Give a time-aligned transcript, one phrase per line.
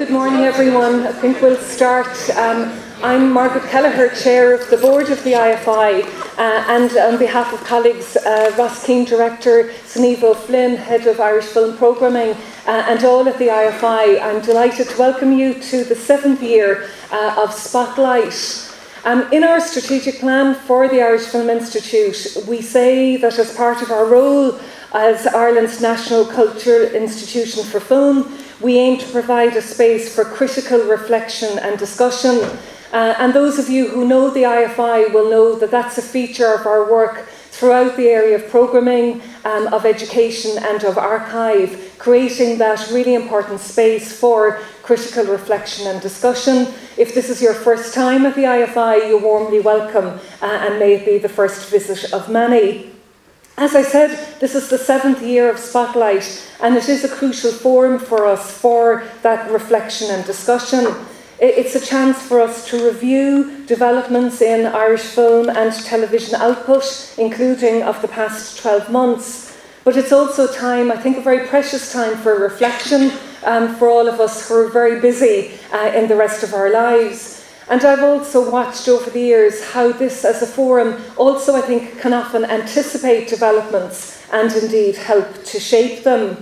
[0.00, 1.06] Good morning, everyone.
[1.06, 2.08] I think we'll start.
[2.30, 6.02] Um, I'm Margaret Kelleher, Chair of the Board of the IFI,
[6.38, 11.44] uh, and on behalf of colleagues uh, Ross Keane, Director, Sunniva O'Flynn, Head of Irish
[11.44, 12.30] Film Programming,
[12.66, 16.88] uh, and all at the IFI, I'm delighted to welcome you to the seventh year
[17.12, 18.72] uh, of Spotlight.
[19.04, 23.82] Um, in our strategic plan for the Irish Film Institute, we say that as part
[23.82, 24.58] of our role
[24.94, 30.80] as Ireland's national cultural institution for film, we aim to provide a space for critical
[30.84, 32.40] reflection and discussion
[32.92, 36.52] uh, and those of you who know the IFI will know that that's a feature
[36.52, 42.58] of our work throughout the area of programming, um, of education, and of archive, creating
[42.58, 46.66] that really important space for critical reflection and discussion.
[46.96, 50.94] If this is your first time at the IFI, you're warmly welcome, uh, and may
[50.94, 52.89] it be the first visit of many.
[53.56, 57.52] As I said, this is the seventh year of Spotlight, and it is a crucial
[57.52, 60.86] forum for us for that reflection and discussion.
[61.38, 67.82] It's a chance for us to review developments in Irish film and television output, including
[67.82, 69.56] of the past 12 months.
[69.84, 73.12] But it's also time, I think, a very precious time for reflection
[73.44, 76.70] um, for all of us who are very busy uh, in the rest of our
[76.70, 77.39] lives.
[77.70, 82.00] And I've also watched over the years how this, as a forum, also I think
[82.00, 86.36] can often anticipate developments and indeed help to shape them.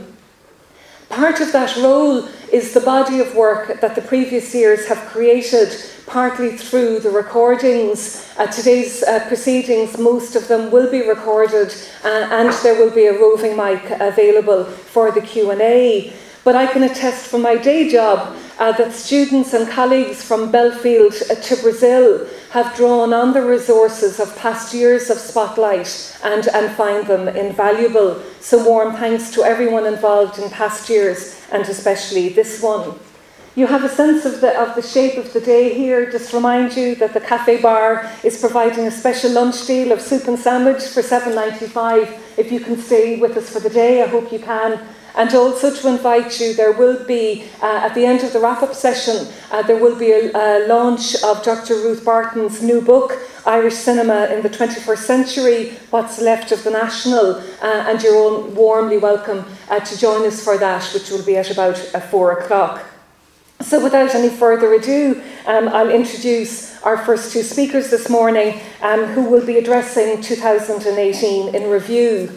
[1.11, 5.69] Part of that role is the body of work that the previous years have created,
[6.07, 8.27] partly through the recordings.
[8.39, 13.05] Uh, today's uh, proceedings, most of them will be recorded, uh, and there will be
[13.05, 16.11] a roving mic available for the Q&A.
[16.49, 21.13] But I can attest from my day job uh, that students and colleagues from Belfield
[21.13, 27.07] to Brazil have drawn on the resources of past years of Spotlight and, and find
[27.07, 28.23] them invaluable.
[28.41, 32.99] So, warm thanks to everyone involved in past years and especially this one.
[33.55, 36.11] You have a sense of the, of the shape of the day here.
[36.11, 40.27] Just remind you that the cafe bar is providing a special lunch deal of soup
[40.29, 42.09] and sandwich for seven ninety five.
[42.39, 44.81] If you can stay with us for the day, I hope you can
[45.19, 48.63] and also to invite you, there will be, uh, at the end of the wrap
[48.63, 51.75] up session, uh, there will be a, a, launch of Dr.
[51.75, 57.35] Ruth Barton's new book, Irish Cinema in the 21st Century What's Left of the National,
[57.35, 61.37] uh, and you're all warmly welcome uh, to join us for that, which will be
[61.37, 62.85] at about uh, 4 o'clock.
[63.61, 69.07] So, without any further ado, um, I'll introduce our first two speakers this morning um,
[69.07, 72.31] who will be addressing 2018 in review.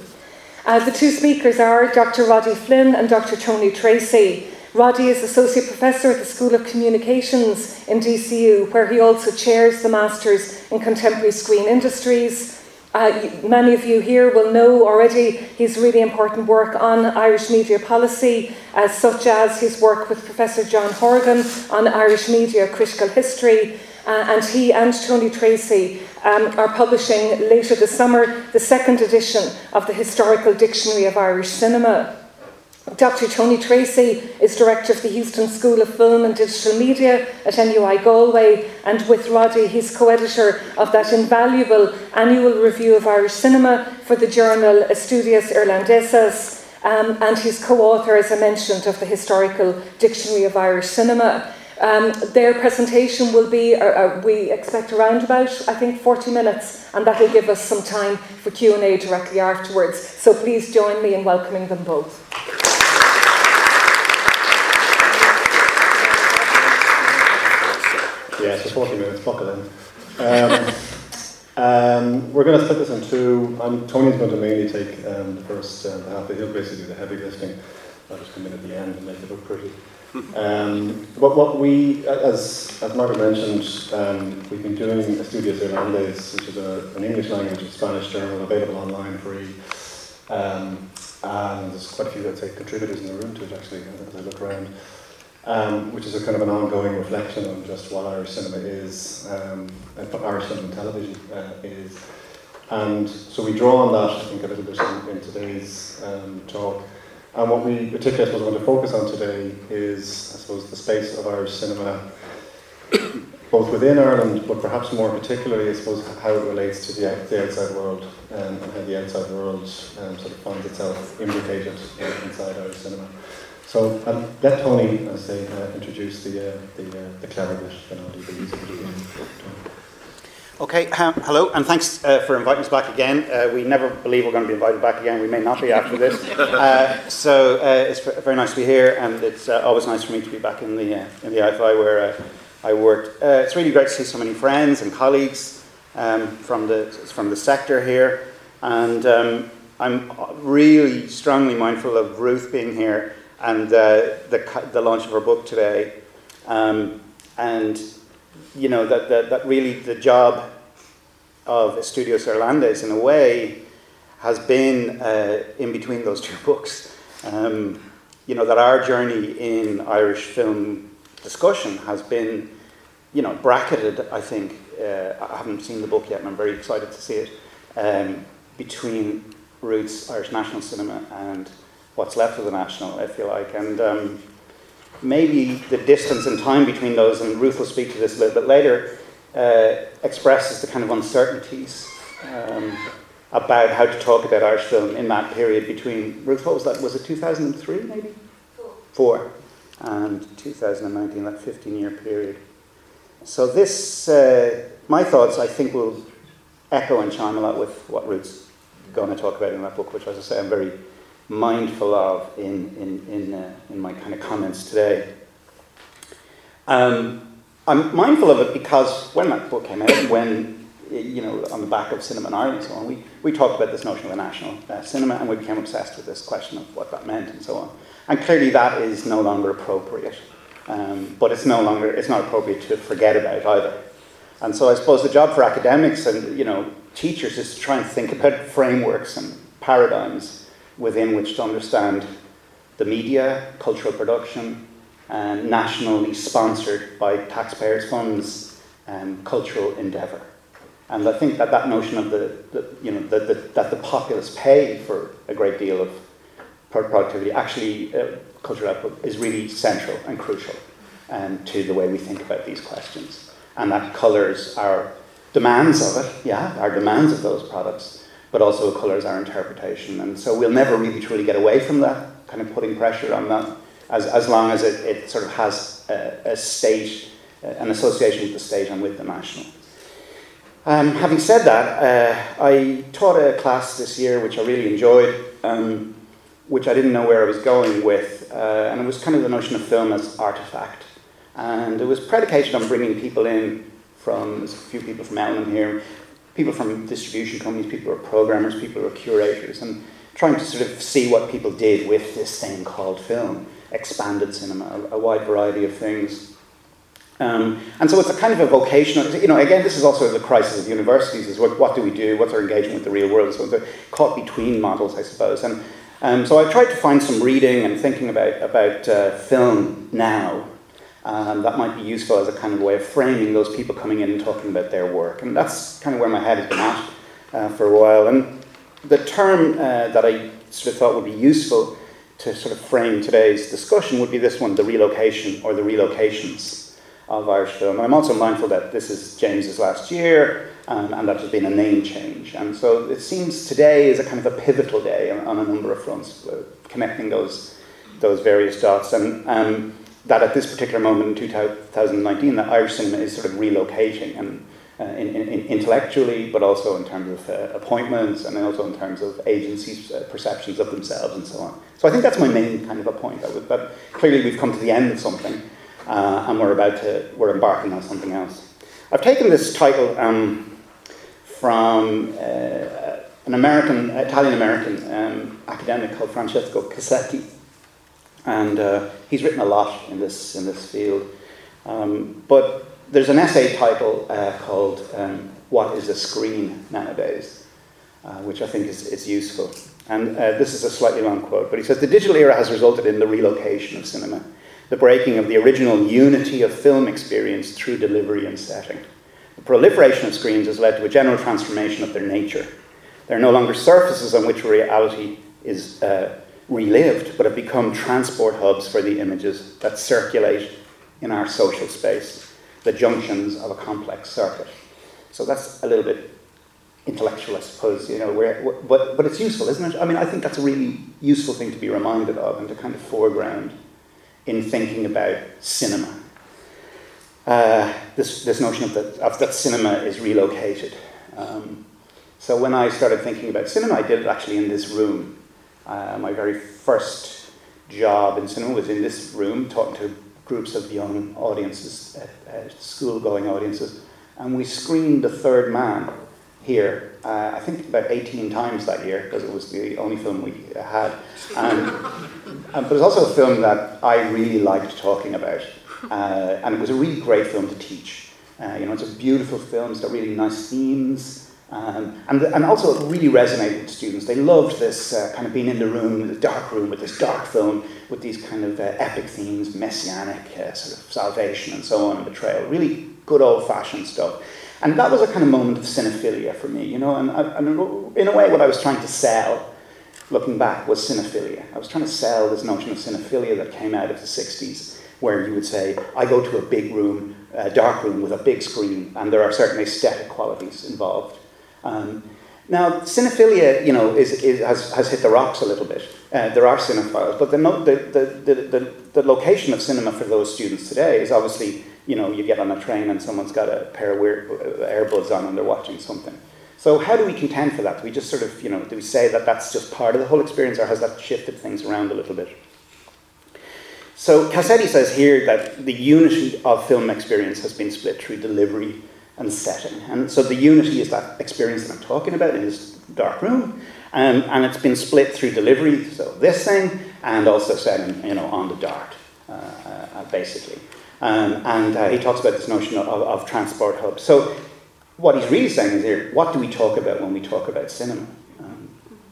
[0.63, 2.25] Uh, the two speakers are Dr.
[2.25, 3.35] Roddy Flynn and Dr.
[3.35, 4.47] Tony Tracy.
[4.75, 9.81] Roddy is Associate Professor at the School of Communications in DCU, where he also chairs
[9.81, 12.63] the Masters in Contemporary Screen Industries.
[12.93, 17.79] Uh, many of you here will know already his really important work on Irish media
[17.79, 23.79] policy, uh, such as his work with Professor John Horgan on Irish media critical history,
[24.05, 29.43] uh, and he and Tony Tracy um, are publishing later this summer the second edition
[29.73, 32.17] of the Historical Dictionary of Irish Cinema.
[32.97, 33.27] Dr.
[33.27, 37.99] Tony Tracy is director of the Huston School of Film and Digital Media at NUI
[38.03, 43.85] Galway, and with Roddy, he's co editor of that invaluable annual review of Irish cinema
[44.05, 46.67] for the journal Estudios Irlandeses.
[46.83, 51.53] Um, and he's co author, as I mentioned, of the Historical Dictionary of Irish Cinema.
[51.81, 56.93] Um, their presentation will be, uh, uh, we expect around about, I think, 40 minutes,
[56.93, 59.99] and that will give us some time for Q&A directly afterwards.
[59.99, 62.21] So please join me in welcoming them both.
[68.39, 69.59] Yeah, so 40 minutes, buckle in.
[70.19, 70.73] Um,
[71.57, 73.57] um, we're going to split this in two.
[73.59, 76.93] Um, Tony's going to mainly take um, the first uh, half, he'll basically do the
[76.93, 77.57] heavy lifting.
[78.11, 79.71] I'll just come in at the end and make it look pretty.
[80.13, 86.49] Um, but what we, as, as Margaret mentioned, um, we've been doing Estudios Irlandes, which
[86.49, 89.47] is a, an English language Spanish journal available online free.
[90.29, 90.89] Um,
[91.23, 94.15] and there's quite a few, I'd say, contributors in the room to it actually, as
[94.15, 94.69] I look around.
[95.43, 99.27] Um, which is a kind of an ongoing reflection on just what Irish cinema is,
[99.31, 101.99] um, and Irish cinema and television uh, is.
[102.69, 106.41] And so we draw on that, I think, a little bit in, in today's um,
[106.47, 106.83] talk.
[107.33, 110.75] And what we particularly I suppose, want to focus on today is, I suppose, the
[110.75, 112.11] space of Irish cinema,
[113.49, 117.45] both within Ireland, but perhaps more particularly, I suppose, how it relates to the, the
[117.45, 121.73] outside world um, and how the outside world um, sort of finds itself implicated
[122.25, 123.07] inside Irish cinema.
[123.65, 128.01] So I'll let Tony, as they uh, introduce the, uh, the, uh, the bit, and
[128.01, 128.43] I'll do the
[128.73, 129.80] again.
[130.61, 133.25] Okay, um, hello, and thanks uh, for inviting us back again.
[133.31, 135.19] Uh, we never believe we're going to be invited back again.
[135.19, 136.23] We may not be after this.
[136.61, 140.11] Uh, so uh, it's very nice to be here, and it's uh, always nice for
[140.11, 142.15] me to be back in the uh, in the IFI where
[142.63, 143.23] I worked.
[143.23, 145.65] it's really great to see so many friends and colleagues
[145.95, 146.85] um, from the
[147.15, 148.27] from the sector here,
[148.61, 149.49] and um,
[149.79, 150.11] I'm
[150.43, 154.19] really strongly mindful of Ruth being here and the
[154.71, 155.93] the launch of her book today,
[156.45, 157.01] um,
[157.39, 157.81] and
[158.55, 160.51] you know, that, that, that really the job
[161.45, 163.61] of Estudios Irlandes, in a way,
[164.19, 166.95] has been uh, in between those two books.
[167.23, 167.81] Um,
[168.27, 170.91] you know, that our journey in Irish film
[171.23, 172.49] discussion has been,
[173.13, 174.55] you know, bracketed, I think.
[174.79, 177.29] Uh, I haven't seen the book yet, and I'm very excited to see it.
[177.75, 178.25] Um,
[178.57, 179.23] between
[179.61, 181.49] Ruth's, Irish National Cinema and
[181.95, 183.53] what's left of the National, if you like.
[183.53, 184.23] And um,
[185.01, 188.41] maybe the distance and time between those, and Ruth will speak to this a little
[188.41, 188.97] bit later,
[189.35, 191.87] uh, expresses the kind of uncertainties
[192.33, 192.75] um,
[193.31, 196.81] about how to talk about Irish film in that period between, Ruth, what was that?
[196.81, 198.13] Was it 2003 maybe?
[198.55, 198.71] Four.
[198.93, 199.31] Four.
[199.79, 202.37] And 2019, that 15 year period.
[203.23, 206.05] So, this, uh, my thoughts, I think, will
[206.71, 208.49] echo and chime a lot with what Ruth's
[208.93, 210.71] going to talk about in that book, which, as I say, I'm very
[211.31, 215.13] mindful of in, in, in, uh, in my kind of comments today.
[216.67, 217.35] Um,
[217.67, 221.67] I'm mindful of it because when that book came out, when, you know, on the
[221.67, 224.11] back of Cinema in Ireland and so on, we, we talked about this notion of
[224.11, 227.29] a national uh, cinema and we became obsessed with this question of what that meant
[227.29, 227.77] and so on.
[228.09, 230.17] And clearly that is no longer appropriate.
[230.67, 233.81] Um, but it's no longer, it's not appropriate to forget about either.
[234.41, 237.77] And so I suppose the job for academics and, you know, teachers is to try
[237.77, 240.40] and think about frameworks and paradigms
[240.81, 242.05] within which to understand
[242.77, 244.67] the media, cultural production,
[245.09, 250.21] and nationally sponsored by taxpayers' funds um, cultural endeavour.
[250.89, 253.77] And I think that that notion of the, the you know, the, the, that the
[253.77, 255.89] populace pay for a great deal of
[256.71, 260.55] productivity, actually, uh, cultural output, is really central and crucial
[261.09, 263.31] um, to the way we think about these questions.
[263.55, 264.91] And that colours our
[265.33, 268.00] demands of it, yeah, our demands of those products,
[268.31, 270.01] but also it colours our interpretation.
[270.01, 273.27] And so we'll never really truly get away from that, kind of putting pressure on
[273.29, 273.49] that,
[273.89, 277.09] as, as long as it, it sort of has a, a state,
[277.43, 279.45] an association with the state and with the national.
[280.65, 285.25] Um, having said that, uh, I taught a class this year which I really enjoyed,
[285.43, 285.95] um,
[286.47, 289.23] which I didn't know where I was going with, uh, and it was kind of
[289.23, 290.83] the notion of film as artifact.
[291.35, 295.49] And it was predicated on bringing people in from, there's a few people from Elm
[295.49, 295.81] here,
[296.35, 299.83] people from distribution companies, people who are programmers, people who are curators, and
[300.15, 304.65] trying to sort of see what people did with this thing called film, expanded cinema,
[304.65, 306.35] a, a wide variety of things.
[307.19, 310.11] Um, and so it's a kind of a vocational, you know, again, this is also
[310.11, 312.89] the crisis of universities, is what, what do we do, what's our engagement with the
[312.89, 315.43] real world, so they're caught between models, I suppose.
[315.43, 315.63] And
[316.01, 320.47] um, so I tried to find some reading and thinking about, about uh, film now,
[321.03, 324.01] um, that might be useful as a kind of way of framing those people coming
[324.01, 325.21] in and talking about their work.
[325.21, 326.89] And that's kind of where my head has been at
[327.33, 328.07] uh, for a while.
[328.07, 328.43] And
[328.83, 331.77] the term uh, that I sort of thought would be useful
[332.19, 336.77] to sort of frame today's discussion would be this one the relocation or the relocations
[337.09, 337.77] of Irish film.
[337.77, 341.45] And I'm also mindful that this is James's last year um, and that there's been
[341.45, 342.35] a name change.
[342.35, 345.43] And so it seems today is a kind of a pivotal day on, on a
[345.43, 347.59] number of fronts, uh, connecting those,
[347.99, 348.93] those various dots.
[348.93, 349.73] And um,
[350.05, 354.45] that at this particular moment in 2019, that Irish cinema is sort of relocating and
[354.79, 359.01] uh, in, in, intellectually, but also in terms of uh, appointments and also in terms
[359.03, 361.61] of agencies' uh, perceptions of themselves and so on.
[361.77, 363.21] So I think that's my main kind of a point.
[363.21, 365.39] Would, but clearly, we've come to the end of something,
[365.85, 368.55] uh, and we're about to we're embarking on something else.
[368.91, 370.57] I've taken this title um,
[371.23, 377.23] from uh, an American, Italian American um, academic called Francesco Casetti
[378.25, 381.07] and uh, he's written a lot in this in this field.
[381.65, 387.47] Um, but there's an essay title uh, called um, "What Is a Screen Nowadays,"
[388.03, 389.51] uh, which I think is, is useful.
[389.89, 392.51] And uh, this is a slightly long quote, but he says the digital era has
[392.51, 394.23] resulted in the relocation of cinema,
[394.69, 398.77] the breaking of the original unity of film experience through delivery and setting.
[399.35, 402.47] The proliferation of screens has led to a general transformation of their nature.
[403.07, 406.20] They're no longer surfaces on which reality is uh,
[406.51, 410.51] relived, but have become transport hubs for the images that circulate
[411.01, 412.31] in our social space,
[412.63, 414.47] the junctions of a complex circuit.
[415.11, 416.09] So that's a little bit
[416.85, 418.11] intellectual, I suppose, you know,
[418.67, 419.81] but, but it's useful, isn't it?
[419.81, 422.55] I mean, I think that's a really useful thing to be reminded of and to
[422.55, 423.51] kind of foreground
[424.25, 425.93] in thinking about cinema.
[427.27, 430.73] uh, this, this notion of, the, of that cinema is relocated.
[431.15, 431.65] Um,
[432.19, 435.17] so when I started thinking about cinema, I did it actually in this room.
[435.65, 437.31] Uh, my very first
[437.69, 442.49] job in cinema was in this room, talking to groups of young audiences, uh, uh,
[442.59, 443.81] school-going audiences,
[444.17, 445.91] and we screened The Third Man
[446.43, 450.21] here, uh, I think about 18 times that year, because it was the only film
[450.21, 450.93] we had.
[451.35, 452.11] Um,
[452.51, 455.41] but it was also a film that I really liked talking about,
[455.89, 458.11] uh, and it was a really great film to teach.
[458.37, 461.20] Uh, you know, it's a beautiful film, it's got really nice themes,
[461.51, 464.05] um, and, and also it really resonated with students.
[464.05, 466.97] They loved this uh, kind of being in the room, the dark room with this
[466.97, 471.65] dark film, with these kind of uh, epic themes, messianic, uh, sort of salvation and
[471.65, 472.47] so on, and betrayal.
[472.47, 474.23] Really good old fashioned stuff.
[474.61, 477.97] And that was a kind of moment of cinephilia for me, you know, and, and
[477.97, 479.53] in a way what I was trying to sell,
[480.09, 481.43] looking back, was cinephilia.
[481.53, 484.79] I was trying to sell this notion of cinephilia that came out of the 60s,
[485.01, 488.19] where you would say, I go to a big room, a dark room with a
[488.19, 491.17] big screen, and there are certain aesthetic qualities involved.
[491.63, 492.03] Um,
[492.49, 495.83] now, cinephilia, you know, is, is, has, has hit the rocks a little bit.
[496.11, 500.33] Uh, there are cinephiles, but the, the, the, the, the location of cinema for those
[500.33, 503.65] students today is obviously, you know, you get on a train and someone's got a
[503.73, 506.17] pair of weird uh, earbuds on and they're watching something.
[506.57, 507.77] So how do we contend for that?
[507.77, 510.01] Do we just sort of, you know, do we say that that's just part of
[510.01, 512.37] the whole experience or has that shifted things around a little bit?
[513.95, 518.81] So Casetti says here that the unity of film experience has been split through delivery
[519.21, 519.79] and setting.
[519.83, 523.61] And so the unity is that experience that I'm talking about in this dark room.
[523.93, 528.25] Um, and it's been split through delivery, so this thing, and also setting, you know,
[528.25, 528.93] on the dart,
[529.29, 530.59] uh, uh, basically.
[531.01, 534.01] Um, and uh, he talks about this notion of, of, transport hubs.
[534.03, 534.35] So
[534.97, 537.69] what he's really saying is here, what do we talk about when we talk about
[537.69, 538.07] cinema?
[538.39, 538.69] Um,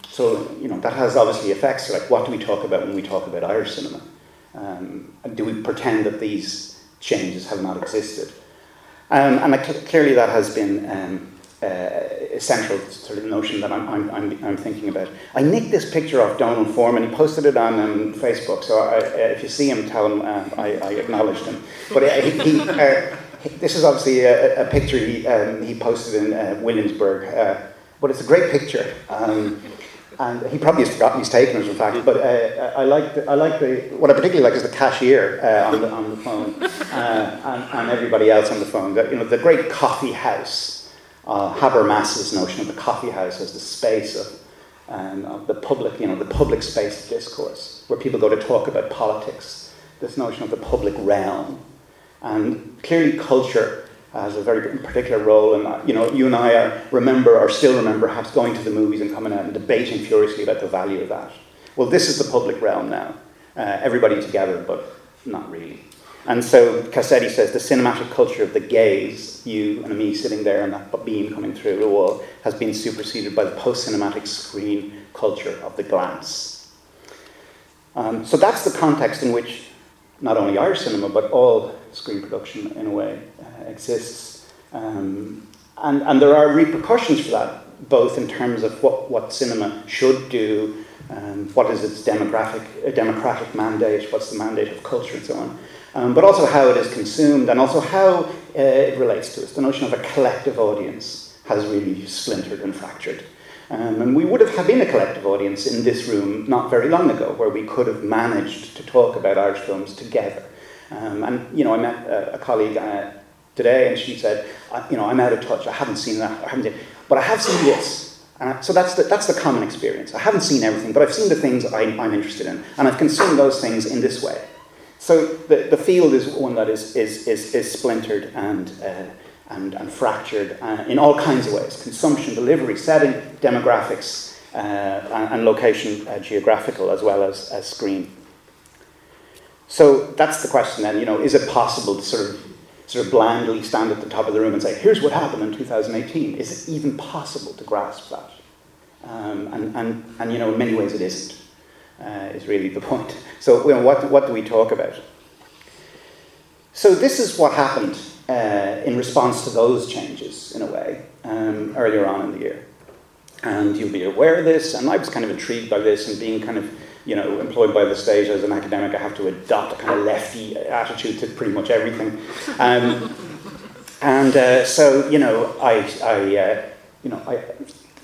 [0.08, 3.02] so, you know, that has obviously effects, like what do we talk about when we
[3.02, 4.02] talk about Irish cinema?
[4.56, 8.32] Um, do we pretend that these changes have not existed?
[9.12, 11.30] Um, and clearly that has been um,
[11.62, 15.10] uh, central to the notion that I'm, I'm, I'm, I'm, thinking about.
[15.36, 17.10] I nicked this picture off Donal Foreman.
[17.10, 20.22] He posted it on um, Facebook, so I, uh, if you see him, tell him
[20.22, 21.62] uh, I, I acknowledged him.
[21.94, 23.16] But uh, he, he, uh,
[23.60, 27.34] this is obviously a, a picture he, um, he posted in uh, Williamsburg,
[28.00, 28.94] but it's a great picture.
[29.10, 29.62] Um,
[30.20, 32.06] and he probably has forgotten he's taken it, in fact.
[32.06, 35.40] But uh, I like the, I like the what I particularly like is the cashier
[35.42, 38.96] uh, on the on the phone uh, and, and, everybody else on the phone.
[38.96, 40.76] The, you know, the great coffee house.
[41.26, 44.40] Uh, Habermas's notion of the coffee house as the space of,
[44.88, 48.42] um, of the public, you know, the public space of discourse, where people go to
[48.42, 49.72] talk about politics.
[50.00, 51.60] This notion of the public realm,
[52.24, 55.54] and clearly culture has a very particular role.
[55.54, 58.72] And you know, you and I are, remember or still remember perhaps going to the
[58.72, 61.32] movies and coming out and debating furiously about the value of that.
[61.76, 63.16] Well, this is the public realm now.
[63.56, 64.84] Uh, everybody together, but
[65.26, 65.82] not really.
[66.26, 70.64] And so Casetti says the cinematic culture of the gaze, you and me sitting there
[70.64, 75.06] and that beam coming through the wall, has been superseded by the post cinematic screen
[75.14, 76.72] culture of the glance.
[77.96, 79.64] Um, so that's the context in which
[80.22, 84.52] not only Irish cinema, but all screen production in a way uh, exists.
[84.74, 89.84] Um, and, and there are repercussions for that, both in terms of what, what cinema
[89.88, 95.26] should do, um, what is its demographic, democratic mandate, what's the mandate of culture, and
[95.26, 95.60] so on,
[95.96, 99.54] um, but also how it is consumed and also how uh, it relates to us.
[99.54, 103.24] The notion of a collective audience has really splintered and fractured.
[103.72, 107.10] Um, and we would have been a collective audience in this room not very long
[107.12, 110.44] ago, where we could have managed to talk about Irish films together.
[110.92, 113.12] Um, and, you know, I met a, a colleague uh,
[113.56, 114.46] today and she said,
[114.90, 116.74] you know, I'm out of touch, I haven't seen that, I haven't
[117.08, 118.26] but I have seen this.
[118.40, 120.16] And so that's the, that's the common experience.
[120.16, 122.98] I haven't seen everything, but I've seen the things I, I'm interested in, and I've
[122.98, 124.42] consumed those things in this way.
[124.98, 129.06] So the, the field is one that is, is, is, is splintered and uh,
[129.50, 135.34] and, and fractured uh, in all kinds of ways consumption, delivery, setting, demographics, uh, and,
[135.34, 138.12] and, location uh, geographical as well as, as screen.
[139.70, 142.46] So that's the question then, you know, is it possible to sort of
[142.88, 145.44] sort of blandly stand at the top of the room and say, here's what happened
[145.44, 146.36] in 2018?
[146.36, 148.32] Is it even possible to grasp that?
[149.04, 151.40] Um, and, and, and, you know, in many ways it isn't,
[152.02, 153.16] uh, is really the point.
[153.40, 155.00] So, you know, what, what do we talk about?
[156.74, 161.76] So this is what happened uh, in response to those changes, in a way, um,
[161.78, 162.66] earlier on in the year.
[163.44, 166.20] And you'll be aware of this, and I was kind of intrigued by this and
[166.20, 166.72] being kind of,
[167.06, 170.00] you know, employed by the state as an academic, I have to adopt a kind
[170.00, 172.20] of lefty attitude to pretty much everything.
[172.60, 173.16] Um,
[174.02, 176.70] and uh, so, you know, I, I uh,
[177.04, 177.44] you know, I,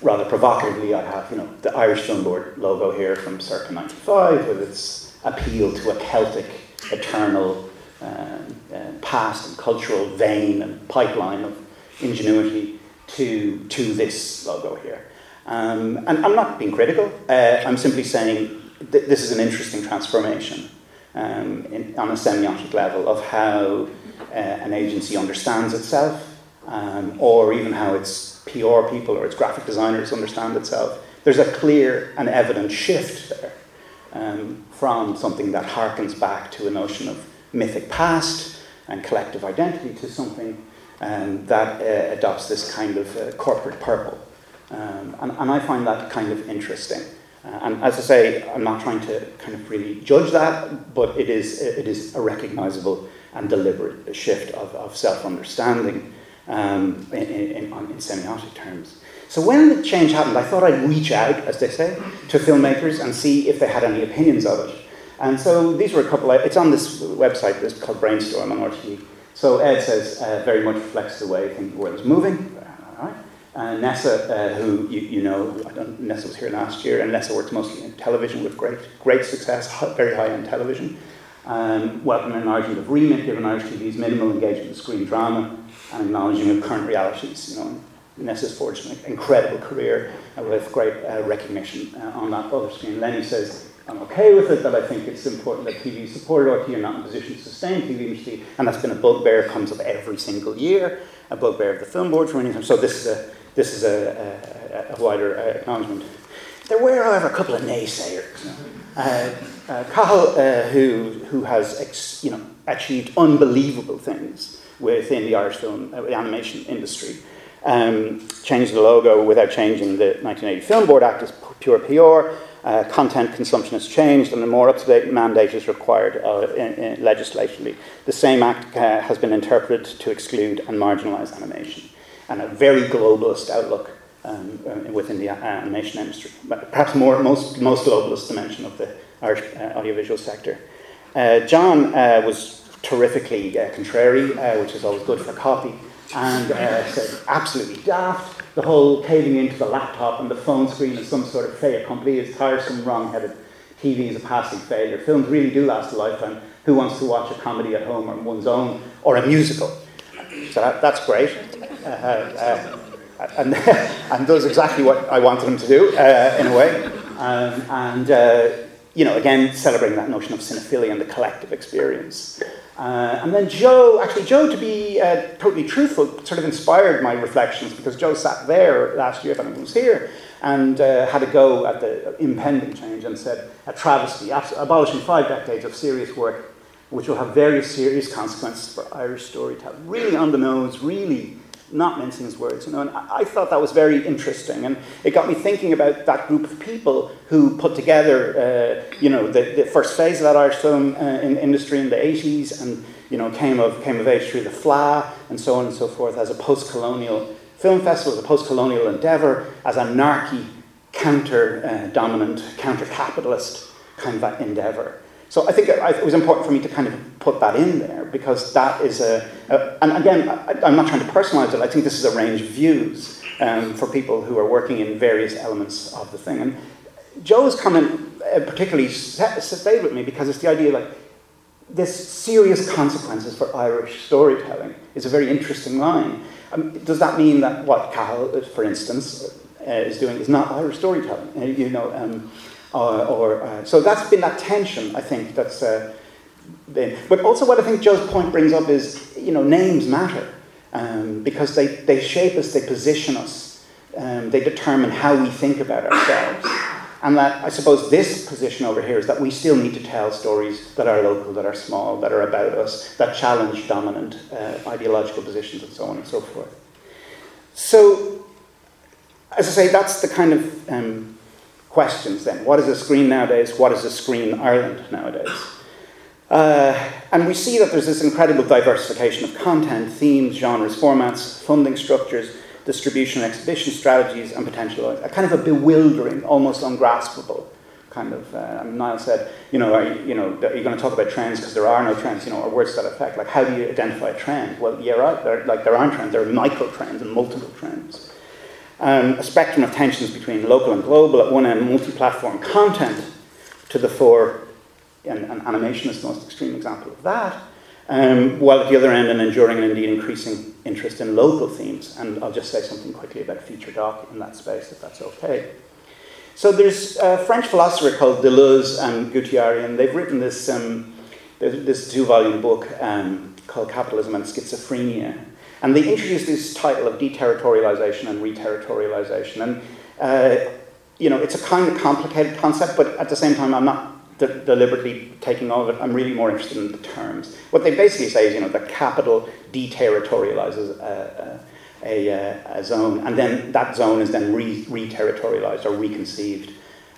[0.02, 4.46] rather provocatively, I have, you know, the Irish Film Board logo here from circa 95
[4.48, 6.46] with its appeal to a Celtic,
[6.92, 7.68] eternal,
[8.00, 11.58] um, uh, past and cultural vein and pipeline of
[12.00, 15.06] ingenuity to, to this logo here.
[15.46, 19.82] Um, and I'm not being critical, uh, I'm simply saying th- this is an interesting
[19.82, 20.68] transformation
[21.14, 23.88] um, in, on a semiotic level of how
[24.30, 29.66] uh, an agency understands itself, um, or even how its PR people or its graphic
[29.66, 30.98] designers understand itself.
[31.24, 33.52] There's a clear and evident shift there
[34.12, 39.94] um, from something that harkens back to a notion of mythic past and collective identity
[39.94, 40.64] to something
[41.00, 44.18] um, that uh, adopts this kind of uh, corporate purple.
[44.70, 47.02] Um, and, and, I find that kind of interesting.
[47.46, 51.18] Uh, and as I say, I'm not trying to kind of really judge that, but
[51.18, 56.12] it is, it is a recognizable and deliberate shift of, of self understanding
[56.48, 59.00] um, in, in, in, semiotic terms.
[59.28, 61.96] So when the change happened, I thought I'd reach out, as they say,
[62.28, 64.76] to filmmakers and see if they had any opinions of it.
[65.18, 68.58] And so these were a couple, of, it's on this website, it's called Brainstorm on
[68.58, 69.04] RTE.
[69.34, 72.55] So Ed says, uh, very much reflects the way I think the world is moving.
[73.56, 75.50] Uh, Nessa, uh, who you, you know,
[75.98, 79.72] Nessa was here last year, and Nessa works mostly in television with great, great success,
[79.96, 80.98] very high end television.
[81.46, 85.56] Um, welcoming an argument of remit, given Irish TV's minimal engagement with screen drama,
[85.94, 87.56] and acknowledging of current realities.
[87.56, 87.80] You know,
[88.18, 93.00] Nessa's forged an incredible career uh, with great uh, recognition uh, on that other screen.
[93.00, 96.74] Lenny says, I'm okay with it, but I think it's important that TV support RT
[96.74, 99.72] are not in a position to sustain TV industry, and that's been a bugbear, comes
[99.72, 102.66] up every single year, a bugbear of the film board for many times.
[102.66, 106.04] So this is a, this is a, a, a wider uh, acknowledgement.
[106.68, 108.46] There were, however, a couple of naysayers.
[108.96, 109.34] Uh,
[109.68, 115.56] uh, Cathal, uh, who, who has ex, you know, achieved unbelievable things within the Irish
[115.56, 117.16] film uh, animation industry,
[117.64, 122.36] um, changed the logo without changing the 1980 Film Board Act as pure PR.
[122.64, 126.52] Uh, content consumption has changed and a more up to date mandate is required uh,
[126.54, 127.76] in, in legislatively.
[128.06, 131.88] The same act uh, has been interpreted to exclude and marginalise animation,
[132.28, 133.90] and a very globalist outlook
[134.24, 136.30] um, uh, within the animation industry.
[136.48, 140.58] Perhaps more, most, most globalist dimension of the Irish uh, audiovisual sector.
[141.14, 144.30] Uh, John was terrifically contrary,
[144.60, 145.74] which is always good for copy
[146.14, 148.42] and uh, said, absolutely daft.
[148.54, 151.82] The whole caving into the laptop and the phone screen is some sort of fait
[151.82, 153.36] accompli, is tiresome, wrong headed.
[153.82, 154.98] TV is a passing failure.
[154.98, 156.40] Films really do last a lifetime.
[156.64, 159.68] Who wants to watch a comedy at home on one's own or a musical?
[160.50, 161.30] So that, that's great.
[161.86, 162.78] Uh,
[163.18, 163.54] uh, and,
[164.12, 166.84] and does exactly what I wanted him to do, uh, in a way.
[167.16, 168.08] Um, and,
[168.94, 172.42] you know, again, celebrating that notion of cinephilia and the collective experience.
[172.76, 177.12] Uh, and then Joe, actually, Joe, to be uh, totally truthful, sort of inspired my
[177.12, 180.10] reflections because Joe sat there last year, if anyone was here,
[180.42, 185.28] and uh, had a go at the impending change and said, a travesty, abolishing five
[185.28, 186.54] decades of serious work,
[186.90, 189.88] which will have very serious consequences for Irish storytelling.
[189.88, 191.36] Really on the nose, really
[191.72, 195.12] not mincing his words, you know, and I, thought that was very interesting, and it
[195.12, 198.38] got me thinking about that group of people who put together,
[198.90, 201.90] uh, you know, the, the, first phase of that Irish film uh, in, industry in
[201.90, 205.54] the 80s, and, you know, came of, came of age through the FLA, and so
[205.54, 209.84] on and so forth, as a post-colonial film festival, as a post-colonial endeavour, as a
[209.84, 210.46] narky,
[210.92, 215.00] counter-dominant, uh, counter-capitalist kind of endeavour.
[215.28, 218.04] So I think it was important for me to kind of put that in there
[218.04, 221.60] because that is a, a and again, I, am not trying to personalize it.
[221.60, 224.98] I think this is a range of views um, for people who are working in
[224.98, 226.40] various elements of the thing.
[226.40, 226.56] And
[227.22, 230.88] Joe's comment uh, particularly stayed with me because it's the idea like
[231.68, 236.22] this serious consequences for Irish storytelling is a very interesting line.
[236.52, 239.28] Um, does that mean that what Cathal, for instance,
[239.66, 241.30] uh, is doing is not Irish storytelling?
[241.36, 241.92] Uh, you know.
[241.92, 242.30] Um,
[242.76, 244.94] or uh, so that's been that tension.
[244.96, 245.94] I think that's uh,
[246.72, 246.96] been.
[247.08, 250.34] But also, what I think Joe's point brings up is, you know, names matter
[250.72, 253.64] um, because they they shape us, they position us,
[253.96, 256.46] um, they determine how we think about ourselves.
[257.02, 260.10] And that I suppose this position over here is that we still need to tell
[260.10, 264.58] stories that are local, that are small, that are about us, that challenge dominant uh,
[264.66, 266.52] ideological positions, and so on and so forth.
[267.54, 268.24] So,
[269.38, 271.15] as I say, that's the kind of um,
[271.76, 272.42] questions then.
[272.46, 273.58] What is a screen nowadays?
[273.58, 275.28] What is a screen Ireland nowadays?
[276.30, 276.72] Uh,
[277.12, 282.34] and we see that there's this incredible diversification of content, themes, genres, formats, funding structures,
[282.64, 284.88] distribution and exhibition strategies, and potential.
[284.88, 287.46] A kind of a bewildering, almost ungraspable
[287.90, 288.34] kind of.
[288.34, 290.82] Uh, I mean, Niall said, you know, are you, you know, are you going to
[290.82, 293.18] talk about trends because there are no trends, you know, or words to that effect?
[293.18, 294.58] Like, how do you identify a trend?
[294.58, 295.22] Well, yeah, right.
[295.22, 296.12] There, like, there aren't trends.
[296.12, 298.10] There are micro trends and multiple trends
[298.80, 303.04] um, a spectrum of tensions between local and global, at one end, multi platform content
[303.70, 304.42] to the fore,
[305.04, 307.42] and, and, animation is the most extreme example of that.
[307.88, 311.96] Um, while at the other end, an enduring and indeed increasing interest in local themes.
[311.98, 315.52] And I'll just say something quickly about feature doc in that space, if that's okay.
[316.34, 320.92] So there's a French philosopher called Deleuze and Guattari, and they've written this, um,
[321.38, 325.16] this two-volume book um, called Capitalism and Schizophrenia.
[325.62, 329.42] And they introduced this title of deterritorialization and reterritorialization.
[329.42, 329.62] And,
[330.00, 330.50] uh,
[330.98, 334.18] you know, it's a kind of complicated concept, but at the same time, I'm not
[334.18, 335.80] de- deliberately taking all of it.
[335.80, 337.36] I'm really more interested in the terms.
[337.50, 341.40] What they basically say is, you know, that capital deterritorializes a,
[341.82, 346.52] a, a, a zone, and then that zone is then re, re-territorialized or reconceived.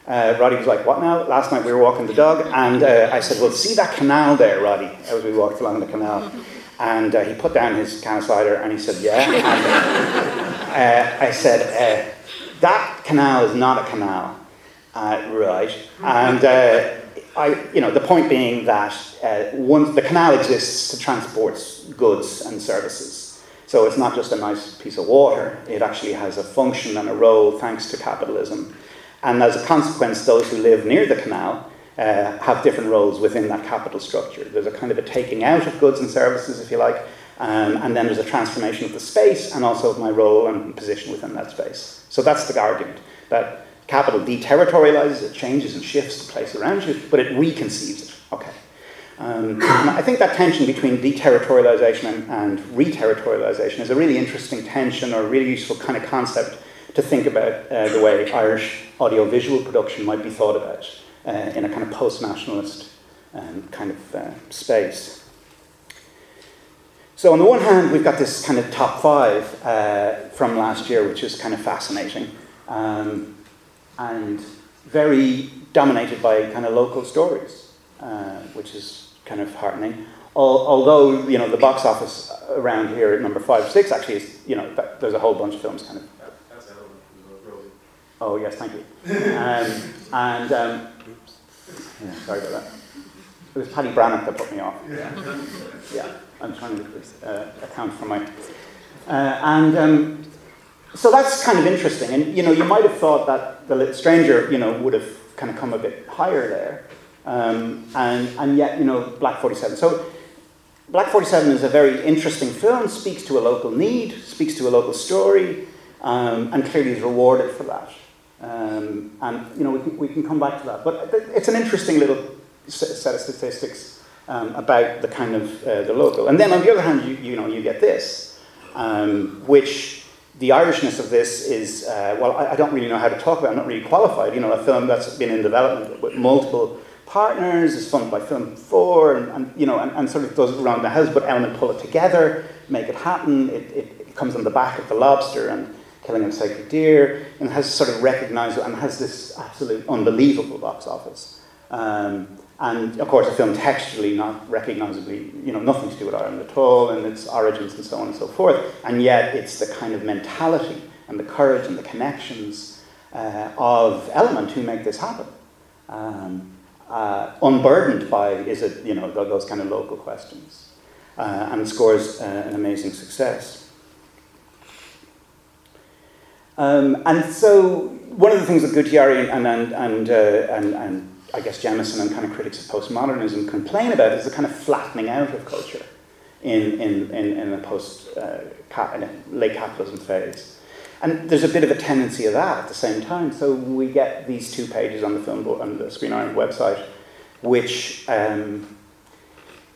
[0.06, 1.24] Uh, Roddy was like, What now?
[1.24, 4.36] Last night we were walking the dog, and uh, I said, Well, see that canal
[4.36, 6.32] there, Roddy, as we walked along the canal.
[6.78, 10.44] And uh, he put down his can cider and he said, Yeah.
[10.68, 12.14] And, uh, I said, uh,
[12.60, 14.38] That canal is not a canal.
[14.94, 15.74] Uh, right.
[16.02, 16.44] And
[17.36, 18.94] I, you know, the point being that
[19.54, 21.54] once the canal exists to transport
[21.96, 23.44] goods and services.
[23.66, 27.08] So it's not just a nice piece of water, it actually has a function and
[27.08, 28.74] a role thanks to capitalism.
[29.22, 33.48] And as a consequence, those who live near the canal uh, have different roles within
[33.48, 34.44] that capital structure.
[34.44, 36.96] There's a kind of a taking out of goods and services, if you like,
[37.38, 40.76] um, and then there's a transformation of the space and also of my role and
[40.76, 42.04] position within that space.
[42.08, 47.00] So that's the argument that capital deterritorializes, it changes and shifts the place around you,
[47.10, 48.14] but it reconceives it.
[48.32, 48.52] Okay.
[49.18, 55.12] Um, I think that tension between deterritorialization and, and reterritorialization is a really interesting tension
[55.12, 56.62] or a really useful kind of concept
[56.94, 60.84] to think about uh, the way Irish audiovisual production might be thought about
[61.26, 62.90] uh, in a kind of post nationalist
[63.34, 65.24] um, kind of uh, space.
[67.16, 70.88] So, on the one hand, we've got this kind of top five uh, from last
[70.88, 72.30] year, which is kind of fascinating
[72.68, 73.34] um,
[73.98, 74.40] and
[74.86, 80.06] very dominated by kind of local stories, uh, which is kind of heartening.
[80.36, 84.54] Although, you know, the box office around here at number five six actually is, you
[84.54, 86.04] know, there's a whole bunch of films kind of.
[88.28, 88.84] Oh, yes, thank you.
[89.38, 89.72] Um,
[90.12, 90.88] and um,
[92.04, 92.72] yeah, sorry about that.
[93.54, 94.74] It was Paddy Breathnach that put me off.
[94.86, 95.40] Yeah,
[95.94, 98.18] yeah I'm trying to uh, account for my.
[99.06, 100.30] Uh, and um,
[100.94, 102.10] so that's kind of interesting.
[102.10, 105.50] And you know, you might have thought that the stranger, you know, would have kind
[105.50, 106.84] of come a bit higher there,
[107.24, 109.76] um, and and yet, you know, Black Forty Seven.
[109.76, 110.04] So.
[110.90, 114.70] Black 47 is a very interesting film, speaks to a local need, speaks to a
[114.70, 115.68] local story,
[116.00, 117.90] um, and clearly is rewarded for that.
[118.40, 120.84] Um, and you know we can, we can come back to that.
[120.84, 122.36] But it's an interesting little
[122.68, 126.28] set of statistics um, about the kind of uh, the local.
[126.28, 128.40] And then on the other hand, you, you know you get this,
[128.74, 130.04] um, which
[130.38, 133.40] the Irishness of this is uh, well, I, I, don't really know how to talk
[133.40, 133.48] about.
[133.48, 133.50] It.
[133.52, 134.34] I'm not really qualified.
[134.34, 138.54] You know, a film that's been in development with multiple partners is funded by Film
[138.54, 141.12] Four, and, and you know, and, and, sort of goes around the house.
[141.12, 143.50] But Element pull it together, make it happen.
[143.50, 145.74] It, it, it comes on the back of the lobster and
[146.08, 150.86] Killing of Sacred Deer, and has sort of recognised and has this absolute unbelievable box
[150.86, 151.44] office.
[151.70, 156.14] Um, and of course, a film textually not recognisably, you know, nothing to do with
[156.14, 158.74] Ireland at all, and its origins and so on and so forth.
[158.86, 164.08] And yet, it's the kind of mentality and the courage and the connections uh, of
[164.14, 165.26] Element who make this happen.
[165.90, 166.52] Um,
[166.88, 170.70] uh, unburdened by, is it, you know, those kind of local questions.
[171.18, 173.67] Uh, and scores uh, an amazing success.
[176.58, 181.14] Um, and so one of the things that Guattari and, and, and, uh, and, and
[181.32, 184.54] I guess Jameson and kind of critics of postmodernism complain about is the kind of
[184.54, 185.84] flattening out of culture
[186.42, 188.40] in, in, in, in a post uh,
[188.70, 190.58] cap, late capitalism phase.
[191.00, 193.30] And there's a bit of a tendency of that at the same time.
[193.30, 196.84] So we get these two pages on the film board, on the Screen Ireland website,
[197.40, 198.76] which um,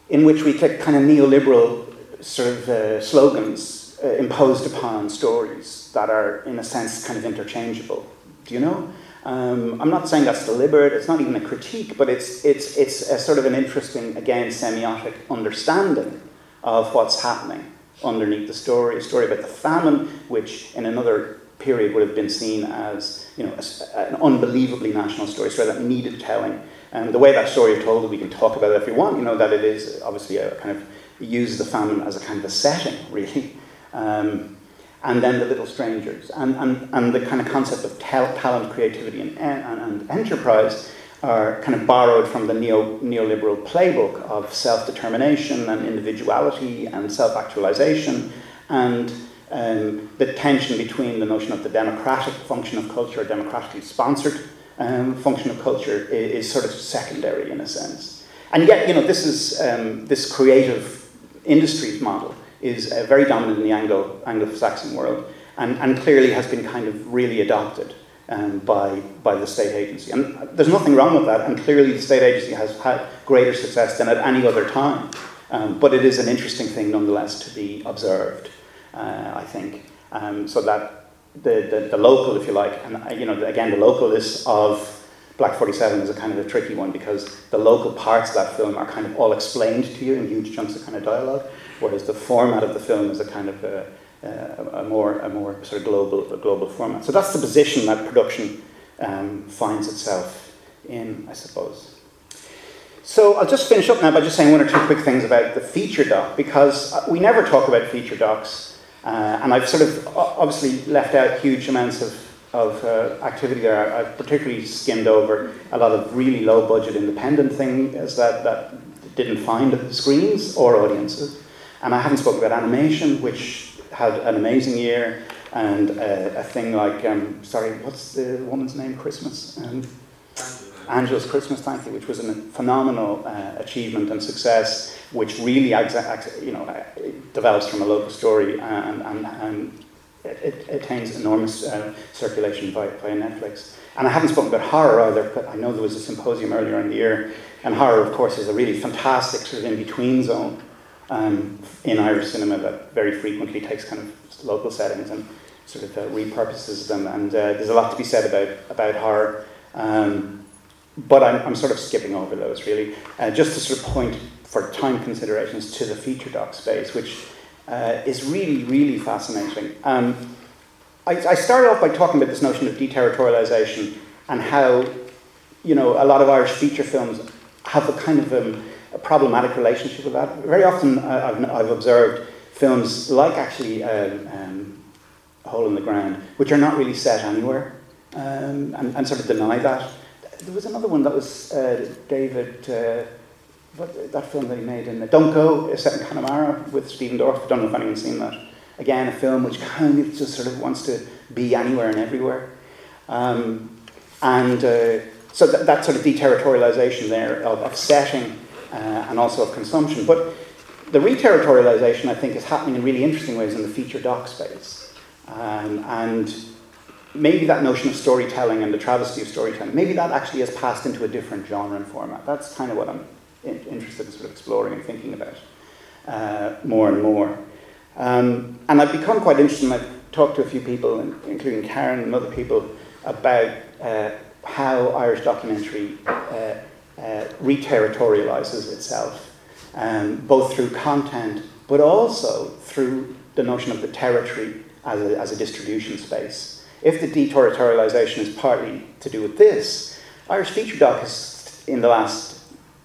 [0.09, 1.87] in which we click kind of neoliberal
[2.23, 7.25] sort of uh, slogans uh, imposed upon stories that are, in a sense, kind of
[7.25, 8.07] interchangeable.
[8.45, 8.93] Do you know?
[9.25, 13.09] Um, I'm not saying that's deliberate, it's not even a critique, but it's, it's, it's
[13.09, 16.21] a sort of an interesting, again, semiotic understanding
[16.65, 18.97] of what's happening underneath the story.
[18.97, 23.45] A story about the famine, which in another period would have been seen as you
[23.45, 26.61] know, a, an unbelievably national story, story that needed telling.
[26.91, 29.17] And the way that story is told, we can talk about it if we want,
[29.17, 30.85] you know, that it is obviously a kind of,
[31.21, 33.57] uses the famine as a kind of a setting, really.
[33.93, 34.57] Um,
[35.05, 36.31] and then the little strangers.
[36.31, 40.93] And, and, and the kind of concept of tal- talent, creativity, and, and, and, enterprise
[41.23, 47.13] are kind of borrowed from the neo, neoliberal playbook of self determination and individuality and
[47.13, 48.33] self actualization,
[48.69, 49.13] and
[49.51, 54.41] um, the tension between the notion of the democratic function of culture, a democratically sponsored
[54.79, 58.27] um, function of culture, is, is, sort of secondary in a sense.
[58.53, 61.09] And yet, you know, this is um, this creative
[61.45, 65.25] industries model is uh, very dominant in the Anglo, Anglo-Saxon world
[65.59, 67.95] and, and clearly has been kind of really adopted
[68.29, 70.11] um, by, by the state agency.
[70.13, 73.99] And there's nothing wrong with that, and clearly the state agency has had greater success
[73.99, 75.11] than at any other time.
[75.51, 78.51] Um, but it is an interesting thing nonetheless to be observed,
[78.95, 79.85] uh, I think.
[80.11, 83.71] Um, so that the, the, the, local, if you like, and uh, you know, again,
[83.71, 84.99] the localness of
[85.37, 88.57] Black 47 is a kind of a tricky one because the local parts of that
[88.57, 91.47] film are kind of all explained to you in huge chunks of kind of dialogue,
[91.83, 93.87] whereas the format of the film is a kind of a,
[94.73, 97.05] a, more, a more sort of global, global format.
[97.05, 98.63] So that's the position that production
[99.01, 100.57] um, finds itself
[100.89, 101.99] in, I suppose.
[103.03, 105.55] So I'll just finish up now by just saying one or two quick things about
[105.55, 110.17] the feature doc, because we never talk about feature docs, uh, and I've sort of
[110.17, 113.93] obviously left out huge amounts of, of uh, activity there.
[113.93, 118.75] I've particularly skimmed over a lot of really low budget independent things that, that
[119.17, 121.42] didn't find screens or audiences.
[121.83, 126.73] And I haven't spoken about animation, which had an amazing year, and uh, a thing
[126.73, 128.97] like, um, sorry, what's the woman's name?
[128.97, 129.59] Christmas?
[129.59, 129.83] Um,
[130.89, 136.53] Angela's Christmas, thank you, which was a phenomenal uh, achievement and success, which really you
[136.53, 136.85] know, uh,
[137.33, 139.85] develops from a local story and, and, and
[140.25, 143.77] it, it, attains enormous uh, circulation by, by Netflix.
[143.97, 146.81] And I haven't spoken about horror either, but I know there was a symposium earlier
[146.81, 147.33] in the year,
[147.65, 150.63] and horror, of course, is a really fantastic sort of in between zone
[151.13, 155.29] um, in Irish cinema that very frequently takes kind of local settings and
[155.67, 157.07] sort of uh, repurposes them.
[157.07, 159.45] And uh, there's a lot to be said about, about horror.
[159.75, 160.45] Um,
[160.97, 164.17] but I'm, I'm sort of skipping over those really, uh, just to sort of point
[164.45, 167.27] for time considerations to the feature doc space, which
[167.69, 169.77] uh, is really, really fascinating.
[169.85, 170.35] Um,
[171.07, 173.97] I, I started off by talking about this notion of deterritorialization
[174.29, 174.87] and how,
[175.63, 177.21] you know, a lot of Irish feature films
[177.65, 178.63] have a kind of um,
[178.95, 180.39] a problematic relationship with that.
[180.39, 184.83] Very often uh, I've, I've observed films like actually um, um,
[185.45, 187.75] Hole in the Ground, which are not really set anywhere,
[188.15, 189.91] um, and, and, sort of deny that.
[190.41, 193.05] There was another one that was uh, David, uh,
[193.77, 197.45] what, that film that he made in Don't Go, set in Connemara with Stephen Dorff.
[197.45, 198.39] I don't know if anyone's seen that.
[198.79, 202.51] Again, a film which kind of just sort of wants to be anywhere and everywhere.
[203.09, 203.77] Um,
[204.23, 205.01] and uh,
[205.33, 208.39] so that, that, sort of deterritorialization there of, of setting
[208.73, 210.07] uh, and also of consumption.
[210.07, 210.35] But
[210.91, 214.95] the reterritorialization, I think, is happening in really interesting ways in the feature doc space.
[215.29, 216.35] Um, and
[217.15, 220.87] maybe that notion of storytelling and the travesty of storytelling, maybe that actually has passed
[220.87, 222.25] into a different genre and format.
[222.27, 223.07] That's kind of what I'm
[223.45, 225.35] in, interested in sort of exploring and thinking about
[226.09, 227.39] uh, more and more.
[227.97, 232.01] Um, and I've become quite interested, and I've talked to a few people, including Karen
[232.01, 232.69] and other people,
[233.05, 234.11] about uh,
[234.45, 236.55] how Irish documentary uh,
[237.03, 239.37] uh, reterritorializes itself,
[239.75, 245.33] um, both through content, but also through the notion of the territory as a, as
[245.33, 246.65] a distribution space.
[246.83, 251.89] If the deterritorialization is partly to do with this, Irish feature doc has, in the
[251.89, 252.41] last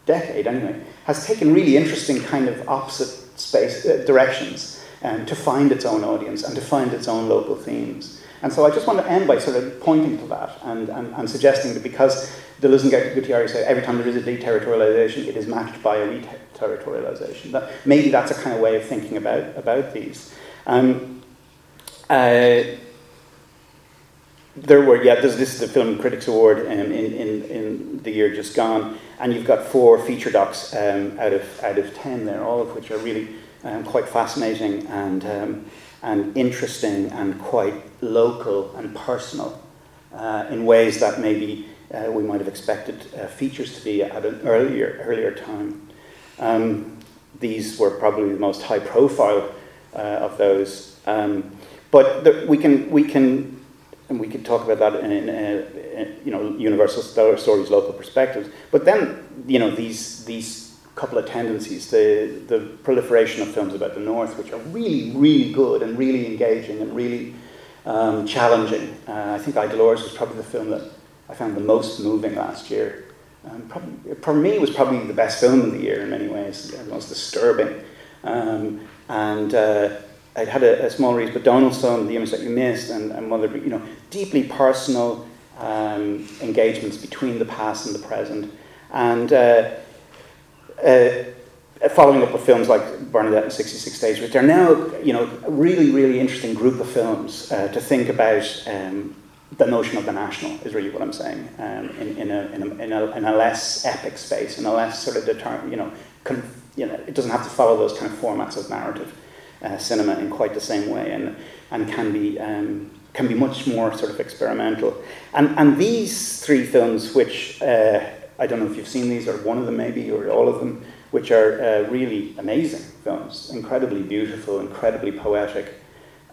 [0.05, 5.71] decade anyway, has taken really interesting kind of opposite space uh, directions um, to find
[5.71, 8.21] its own audience and to find its own local themes.
[8.41, 11.13] And so I just want to end by sort of pointing to that and, and,
[11.15, 15.37] and suggesting that because Deleuze and Guattari say every time there is a deterritorialization, it
[15.37, 17.51] is matched by a reterritorialization.
[17.51, 20.33] That maybe that's a kind of way of thinking about, about these.
[20.65, 21.21] Um,
[22.09, 22.63] uh,
[24.55, 28.11] there were, yeah, this, this is the Film Critics Award um, in, in, in the
[28.11, 32.25] year just gone, and you've got four feature docs um, out, of, out of ten
[32.25, 33.29] there, all of which are really
[33.63, 35.65] um, quite fascinating and, um,
[36.01, 39.61] and interesting and quite local and personal
[40.13, 44.25] uh, in ways that maybe uh, we might have expected uh, features to be at
[44.25, 45.87] an earlier, earlier time.
[46.39, 46.97] Um,
[47.39, 49.51] these were probably the most high profile
[49.95, 50.99] uh, of those.
[51.05, 51.55] Um,
[51.91, 53.63] but the, we, can, we can,
[54.09, 58.49] and we could talk about that in, in, in you know, universal stories, local perspectives.
[58.71, 63.93] But then, you know, these, these couple of tendencies, the, the proliferation of films about
[63.93, 67.35] the North, which are really, really good and really engaging and really
[67.85, 68.97] um, challenging.
[69.07, 70.91] Uh, I think I Dolours was probably the film that
[71.29, 73.05] I found the most moving last year.
[73.45, 76.27] Um, probably, for me, it was probably the best film of the year in many
[76.27, 77.81] ways, the most disturbing.
[78.23, 79.97] Um, and uh,
[80.35, 83.31] I had a, a, small read, but Donaldson, The Image That You Missed, and, and
[83.31, 85.27] other, you know, deeply personal
[85.59, 88.53] um, engagements between the past and the present.
[88.91, 89.71] And uh,
[90.83, 91.23] uh,
[91.89, 95.51] following up with films like Bernadette and 66 Days, which are now, you know, a
[95.51, 99.15] really, really interesting group of films uh, to think about um,
[99.57, 102.63] the notion of the national is really what I'm saying um, in, in, a, in,
[102.63, 105.77] a, in, a, in, a, less epic space, in a less sort of determined, you
[105.77, 105.91] know,
[106.25, 106.43] con-
[106.75, 109.13] you know, it doesn't have to follow those kind of formats of narrative
[109.63, 111.35] uh, cinema in quite the same way, and
[111.71, 115.01] and can be um, can be much more sort of experimental.
[115.33, 118.05] And and these three films, which uh,
[118.37, 120.59] I don't know if you've seen these, or one of them maybe, or all of
[120.59, 125.73] them, which are uh, really amazing films, incredibly beautiful, incredibly poetic,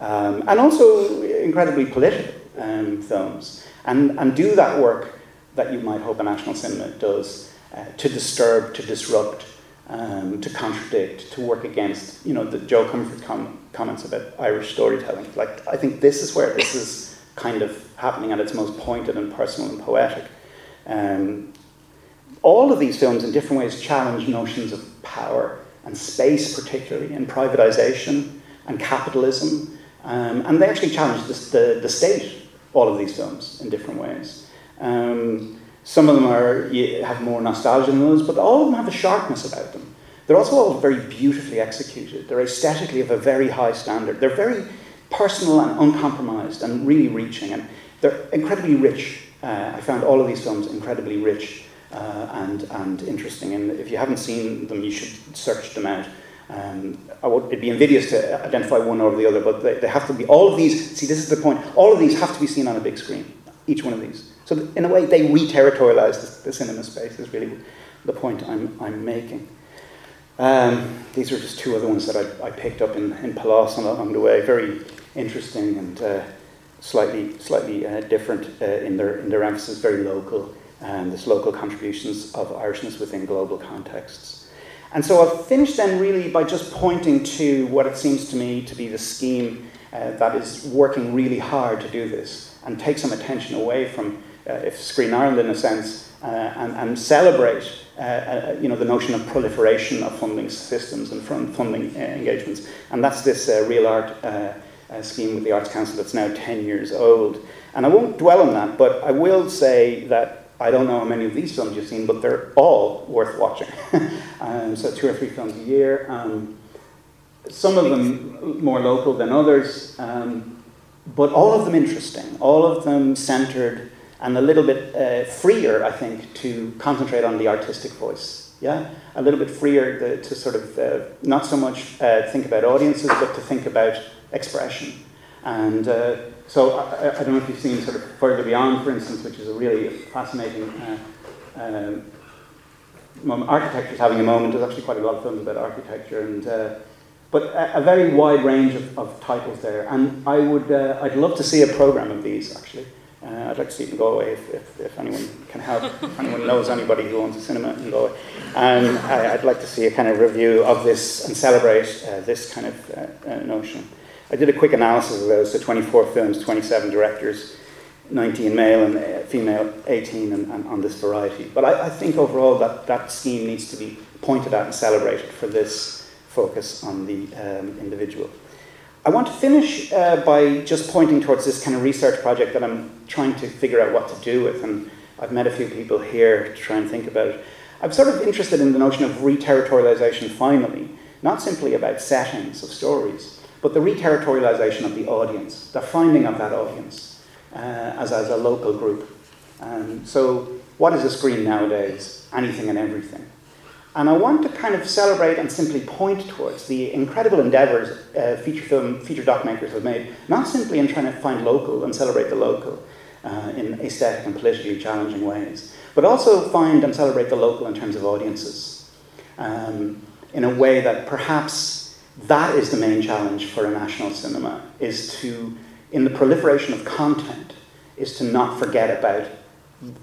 [0.00, 5.18] um, and also incredibly political um, films, and and do that work
[5.54, 9.46] that you might hope a national cinema does uh, to disturb, to disrupt,
[9.88, 12.24] um, to contradict, to work against.
[12.26, 15.26] You know, the Joe Comerford com- comments about Irish storytelling.
[15.34, 19.16] Like, I think this is where this is kind of happening at its most pointed
[19.16, 20.24] and personal and poetic.
[20.86, 21.52] Um,
[22.42, 27.28] all of these films, in different ways, challenge notions of power and space, particularly, and
[27.28, 29.78] privatization and capitalism.
[30.04, 32.43] Um, and they actually challenge the, the, the, state,
[32.74, 34.46] all of these films, in different ways.
[34.80, 36.68] Um, some of them are,
[37.04, 39.94] have more nostalgia than others, but all of them have a sharpness about them.
[40.26, 42.28] They're also all very beautifully executed.
[42.28, 44.20] They're aesthetically of a very high standard.
[44.20, 44.64] They're very
[45.10, 47.52] personal and uncompromised and really reaching.
[47.52, 47.68] And
[48.00, 49.20] they're incredibly rich.
[49.42, 53.54] Uh, I found all of these films incredibly rich uh, and, and interesting.
[53.54, 56.06] And if you haven't seen them, you should search them out.
[56.48, 60.06] Um, would, it'd be invidious to identify one over the other, but they, they have
[60.08, 62.40] to be, all of these, see, this is the point, all of these have to
[62.40, 63.32] be seen on a big screen,
[63.66, 64.32] each one of these.
[64.44, 67.58] So, in a way, they re territorialize the, the, cinema space, is really
[68.04, 69.48] the point I'm, I'm making.
[70.38, 73.78] Um, these are just two other ones that I, I picked up in, in Palos
[73.78, 74.42] along the way.
[74.42, 76.24] Very interesting and uh,
[76.80, 81.52] slightly, slightly uh, different uh, in, their, in their emphasis, very local, and this local
[81.52, 84.43] contributions of Irishness within global contexts.
[84.94, 88.62] And so I'll finish then really by just pointing to what it seems to me
[88.62, 92.98] to be the scheme uh, that is working really hard to do this and take
[92.98, 98.54] some attention away from uh, Screen Ireland in a sense, uh, and, and celebrate uh,
[98.60, 101.22] you know, the notion of proliferation of funding systems and
[101.54, 102.68] funding engagements.
[102.90, 104.14] And that's this Reel Art
[105.02, 107.44] scheme with the Arts Council that's now 10 years old.
[107.74, 111.04] And I won't dwell on that, but I will say that I don't know how
[111.04, 113.68] many of these films you've seen, but they're all worth watching.
[114.40, 116.06] um, so two or three films a year.
[116.08, 116.56] Um,
[117.50, 120.62] some of them more local than others, um,
[121.14, 123.90] but all of them interesting, all of them centered
[124.20, 128.54] and a little bit uh, freer, I think, to concentrate on the artistic voice.
[128.60, 132.46] Yeah, a little bit freer to, to sort of uh, not so much uh, think
[132.46, 134.00] about audiences, but to think about
[134.32, 134.94] expression.
[135.44, 136.16] And uh,
[136.48, 139.38] so I, I, don't know if you've seen sort of further beyond, for instance, which
[139.38, 140.70] is a really fascinating.
[140.70, 140.98] Uh,
[141.56, 144.54] um, architecture is having a moment.
[144.54, 146.74] There's actually quite a lot of films about architecture, and uh,
[147.30, 149.86] but a, a, very wide range of, of, titles there.
[149.88, 152.86] And I would, I'd love to see a program of these actually.
[153.24, 156.18] Uh, I'd like to see it in Galway if, if, if anyone can help, if
[156.20, 158.12] anyone knows anybody who owns a cinema in Galway.
[158.54, 162.20] And I, would like to see a kind of review of this and celebrate uh,
[162.20, 163.88] this kind of uh, uh notion.
[164.34, 167.56] I did a quick analysis of those, so 24 films, 27 directors,
[168.10, 171.44] 19 male and uh, female, 18 and, and on this variety.
[171.44, 175.30] But I, I, think overall that that scheme needs to be pointed at and celebrated
[175.30, 178.28] for this focus on the um, individual.
[179.06, 182.64] I want to finish uh, by just pointing towards this kind of research project that
[182.64, 186.00] I'm trying to figure out what to do with, and I've met a few people
[186.00, 187.44] here to try and think about it.
[187.80, 190.88] I'm sort of interested in the notion of reterritorialization finally,
[191.22, 193.33] not simply about settings of stories,
[193.64, 197.24] but the reterritorialization of the audience, the finding of that audience
[197.54, 197.56] uh,
[197.96, 199.08] as, as a local group.
[199.58, 202.28] Um, so, what is a screen nowadays?
[202.34, 203.24] Anything and everything.
[203.96, 208.36] And I want to kind of celebrate and simply point towards the incredible endeavours uh,
[208.44, 212.28] feature film, feature documenters have made, not simply in trying to find local and celebrate
[212.28, 212.82] the local
[213.24, 217.72] uh, in aesthetic and politically challenging ways, but also find and celebrate the local in
[217.72, 218.90] terms of audiences
[219.38, 220.02] um,
[220.34, 221.83] in a way that perhaps
[222.22, 225.56] that is the main challenge for a national cinema, is to,
[225.92, 227.54] in the proliferation of content,
[227.96, 229.28] is to not forget about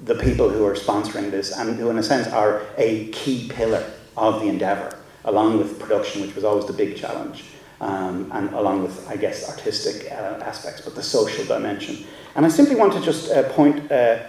[0.03, 3.83] the people who are sponsoring this and who, in a sense, are a key pillar
[4.17, 7.45] of the endeavour, along with production, which was always the big challenge,
[7.79, 12.05] um, and along with, I guess, artistic uh, aspects, but the social dimension.
[12.35, 14.19] And I simply want to just uh, point uh,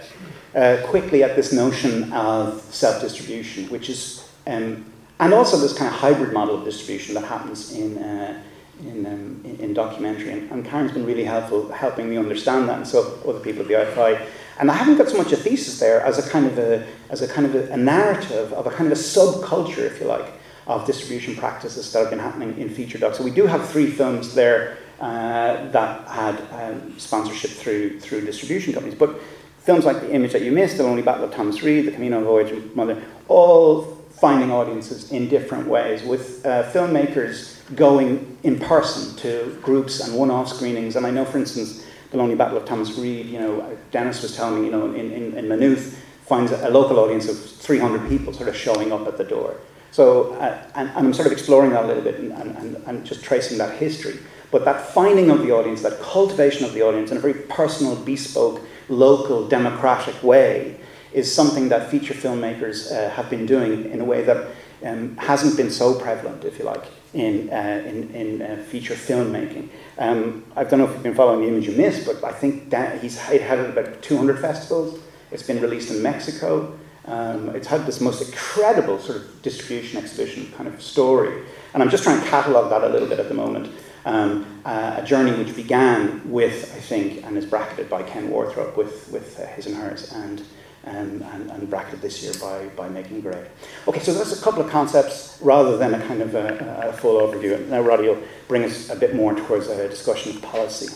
[0.55, 4.85] uh quickly at this notion of self distribution, which is, um,
[5.19, 7.97] and also this kind of hybrid model of distribution that happens in.
[7.97, 8.41] Uh,
[8.81, 12.77] in, um, in, in, documentary, and, and Karen's been really helpful helping me understand that,
[12.77, 14.27] and so other people at the IFI.
[14.59, 17.21] And I haven't got so much a thesis there as a kind of a, as
[17.21, 20.25] a, kind of a, a narrative of a kind of a subculture, if you like,
[20.67, 23.17] of distribution practices that have been happening in feature docs.
[23.17, 28.73] So we do have three films there uh, that had um, sponsorship through, through distribution
[28.73, 28.97] companies.
[28.97, 29.19] But
[29.59, 32.23] films like The Image That You Missed, The Lonely Battle of Thomas Reid, The Camino
[32.23, 39.59] Voyage, Mother, all finding audiences in different ways, with uh, filmmakers going in person to
[39.61, 40.95] groups and one-off screenings.
[40.95, 44.33] And I know, for instance, the Lonely Battle of Thomas Reid, you know, Dennis was
[44.33, 48.31] telling me, you know, in, in, in Maynooth, finds a local audience of 300 people
[48.31, 49.57] sort of showing up at the door.
[49.91, 53.05] So, uh, and, and, I'm sort of exploring that a little bit and, and, and
[53.05, 54.19] just tracing that history.
[54.51, 57.97] But that finding of the audience, that cultivation of the audience in a very personal,
[57.97, 60.79] bespoke, local, democratic way
[61.13, 64.47] is something that feature filmmakers uh, have been doing in a way that
[64.83, 66.83] um, hasn't been so prevalent, if you like,
[67.13, 69.69] in, uh, in, in uh, feature filmmaking.
[69.97, 72.69] Um, I don't know if you've been following the image you missed, but I think
[72.71, 74.99] that he's had about 200 festivals.
[75.31, 76.77] It's been released in Mexico.
[77.05, 81.43] Um, it's had this most incredible sort of distribution exhibition kind of story.
[81.73, 83.71] And I'm just trying to catalogue that a little bit at the moment.
[84.05, 88.75] Um, uh, a journey which began with, I think, and is bracketed by Ken Wardrop
[88.75, 90.43] with, with uh, his and hers, and,
[90.85, 93.45] um, and, and bracketed this year by, by Making Great.
[93.87, 97.21] Okay, so that's a couple of concepts rather than a kind of a, a full
[97.21, 97.65] overview.
[97.67, 100.87] Now, Roddy will bring us a bit more towards a discussion of policy.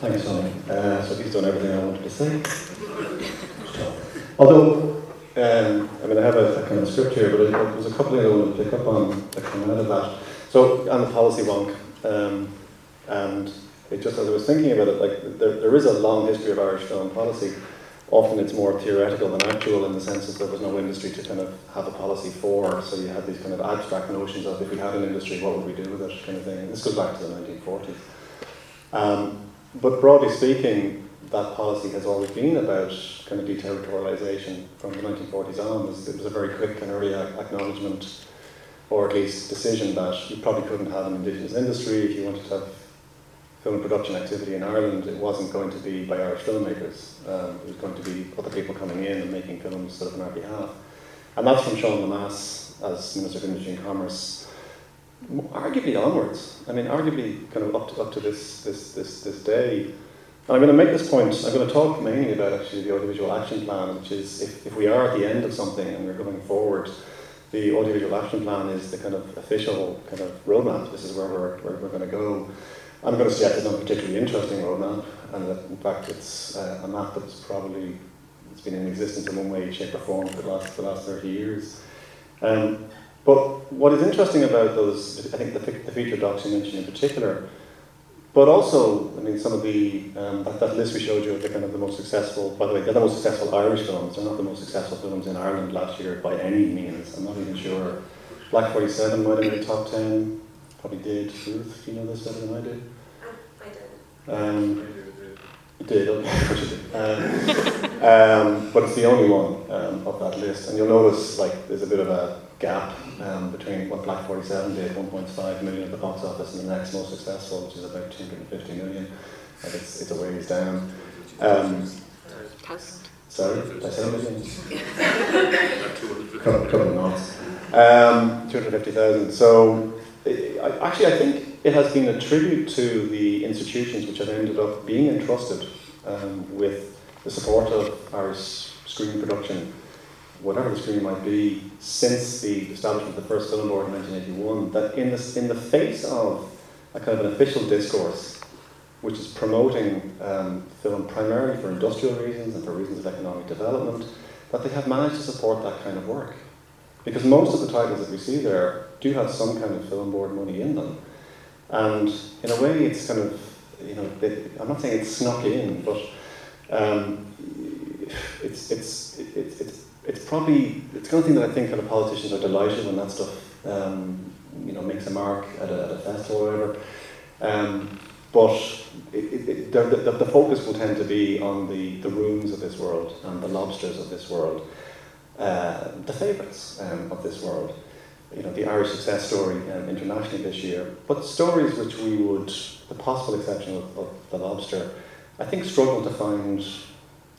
[0.00, 0.52] Thanks, Tommy.
[0.68, 2.42] Uh, so he's done everything I wanted to say.
[4.38, 5.02] Although,
[5.36, 8.14] um, I mean, I have a, a, kind of script here, but there's a couple
[8.14, 10.29] of things I want to pick up on that come out of that.
[10.50, 12.48] So, on the policy wonk, um,
[13.06, 13.52] and
[13.90, 16.50] it just as I was thinking about it, like there, there is a long history
[16.50, 17.54] of Irish film policy.
[18.10, 21.22] Often it's more theoretical than actual in the sense that there was no industry to
[21.22, 22.82] kind of have a policy for.
[22.82, 25.56] So you had these kind of abstract notions of if we had an industry, what
[25.56, 26.68] would we do with it, kind of thing.
[26.68, 27.94] This goes back to the 1940s.
[28.92, 29.40] Um,
[29.80, 32.90] but broadly speaking, that policy has always been about
[33.26, 35.86] kind of deterritorialization from the 1940s on.
[35.86, 38.24] It was, it was a very quick and early acknowledgement,
[38.90, 42.44] or at least decision, that you probably couldn't have an indigenous industry if you wanted
[42.44, 42.68] to have
[43.62, 45.06] film production activity in Ireland.
[45.06, 47.26] It wasn't going to be by Irish filmmakers.
[47.28, 50.20] Um, it was going to be other people coming in and making films sort of
[50.20, 50.70] on our behalf.
[51.36, 54.50] And that's from Sean Lemass as Minister of Industry and Commerce
[55.52, 56.62] arguably onwards.
[56.68, 59.84] I mean, arguably kind of up to, up to this, this, this, this day.
[59.84, 62.94] And I'm going to make this point, I'm going to talk mainly about actually the
[62.94, 66.06] audiovisual action plan, which is if, if we are at the end of something and
[66.06, 66.90] we're going forward,
[67.50, 70.90] the audiovisual action plan is the kind of official kind of roadmap.
[70.92, 72.48] This is where we're, where we're going to go.
[73.02, 76.56] I'm going to suggest it's not a particularly interesting roadmap, and that in fact it's
[76.56, 77.96] uh, a map that's probably
[78.52, 81.06] it's been in existence in one way, shape, or form for the last, the last
[81.06, 81.80] 30 years.
[82.42, 82.88] Um,
[83.24, 86.84] but what is interesting about those, I think the, the feature docs you mentioned in
[86.84, 87.48] particular,
[88.32, 91.42] but also, I mean, some of the, um, that, that list we showed you of
[91.42, 94.16] the kind of the most successful, by the way, they're the most successful Irish films.
[94.16, 97.16] They're not the most successful films in Ireland last year by any means.
[97.16, 98.02] I'm not even sure.
[98.52, 100.40] Black 47 might have been top 10,
[100.80, 101.26] probably did.
[101.46, 102.82] Ruth, do you know this better than I did?
[103.60, 104.34] I did.
[104.34, 105.00] Um,
[105.86, 106.28] did, okay.
[106.94, 110.68] um, um, but it's the only one um, of that list.
[110.68, 114.74] And you'll notice, like, there's a bit of a gap um, between what Black 47
[114.74, 118.12] did, 1.5 million at the box office, and the next most successful, which is about
[118.12, 119.10] 250 million.
[119.64, 120.92] Like it's, it's a ways down.
[121.40, 121.90] Um,
[123.28, 124.42] sorry, did I say million?
[126.38, 127.38] couple, couple of knots.
[127.72, 129.32] Um, 250,000.
[129.32, 129.94] So,
[130.24, 134.28] it, I, actually, I think it has been a tribute to the institutions which have
[134.28, 135.66] ended up being entrusted
[136.06, 139.72] um, with the support of Irish screen production
[140.42, 144.72] whatever the screen might be, since the establishment of the first film board in 1981,
[144.72, 146.50] that in the, in the face of
[146.94, 148.40] a kind of an official discourse
[149.00, 154.04] which is promoting um, film primarily for industrial reasons and for reasons of economic development,
[154.52, 156.36] that they have managed to support that kind of work.
[157.04, 160.10] Because most of the titles that we see there do have some kind of film
[160.10, 160.98] board money in them.
[161.70, 162.12] And
[162.42, 163.40] in a way, it's kind of,
[163.82, 164.10] you know,
[164.60, 165.98] I'm not saying it's snuck in, but
[166.68, 167.26] um,
[168.42, 171.80] it's, it's, it's, it's it's probably it's the kind of thing that I think kind
[171.80, 174.32] of politicians are delighted when that stuff um,
[174.64, 176.78] you know makes a mark at a, at a festival or whatever.
[177.40, 177.98] Um,
[178.32, 178.54] but
[179.12, 182.60] it, it, the, the, the, focus will tend to be on the, the rooms of
[182.60, 184.68] this world and the lobsters of this world,
[185.36, 187.76] uh, the favourites um, of this world.
[188.36, 192.54] You know, the Irish success story um, internationally this year, but stories which we would,
[192.88, 194.90] the possible exception of, of the lobster,
[195.40, 196.64] I think struggle to find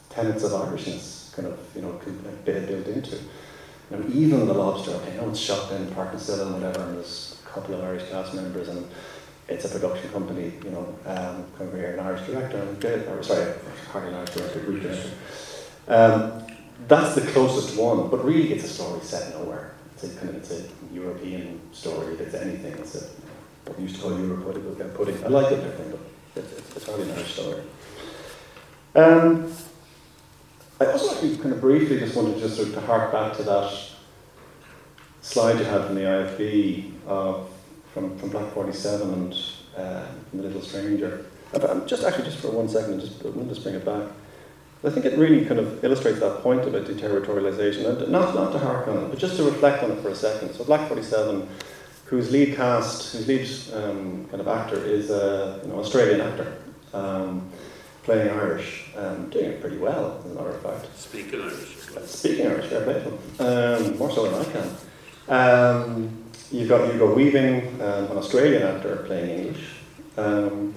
[0.09, 1.99] tenets of Irishness kind of you know
[2.45, 3.17] bit built into.
[3.89, 4.91] Know, even the lobster.
[4.91, 8.33] Okay, know it's shot in Parknasilla and whatever, and there's a couple of Irish cast
[8.33, 8.87] members, and
[9.49, 10.53] it's a production company.
[10.63, 13.53] You know, um, kind of here an Irish director, and or sorry,
[13.91, 15.11] hardly an Irish director, director.
[15.89, 16.47] Um,
[16.87, 19.75] that's the closest one, but really, it's a story set nowhere.
[19.93, 20.63] It's a kind of it's a
[20.93, 22.13] European story.
[22.13, 23.05] If it's anything, it's a
[23.65, 25.23] what we used to call Europe pudding.
[25.23, 25.99] I like it, but
[26.35, 27.61] It's, it's, it's hardly an Irish story.
[28.95, 29.53] Um,
[30.81, 33.71] I also actually kind of briefly just wanted just to, to hark back to that
[35.21, 37.43] slide you had from the IFB uh,
[37.93, 39.33] from, from Black 47 and
[39.77, 41.27] uh, The Little Stranger.
[41.53, 44.07] Um, just actually, just for one second, just, want just bring it back.
[44.83, 48.57] I think it really kind of illustrates that point about deterritorialization, and not, not to
[48.57, 50.55] hark on it, but just to reflect on it for a second.
[50.55, 51.47] So, Black 47,
[52.05, 56.57] whose lead cast, whose lead um, kind of actor is an you know, Australian actor.
[56.91, 57.51] Um,
[58.03, 60.97] playing Irish, um, doing it pretty well, as a matter of fact.
[60.97, 61.77] Speaking Irish.
[62.05, 64.75] Speaking Irish, fair play um, more so than I can.
[65.27, 69.65] Um, you've got Hugo Weaving, um, an Australian actor playing English.
[70.17, 70.73] Um,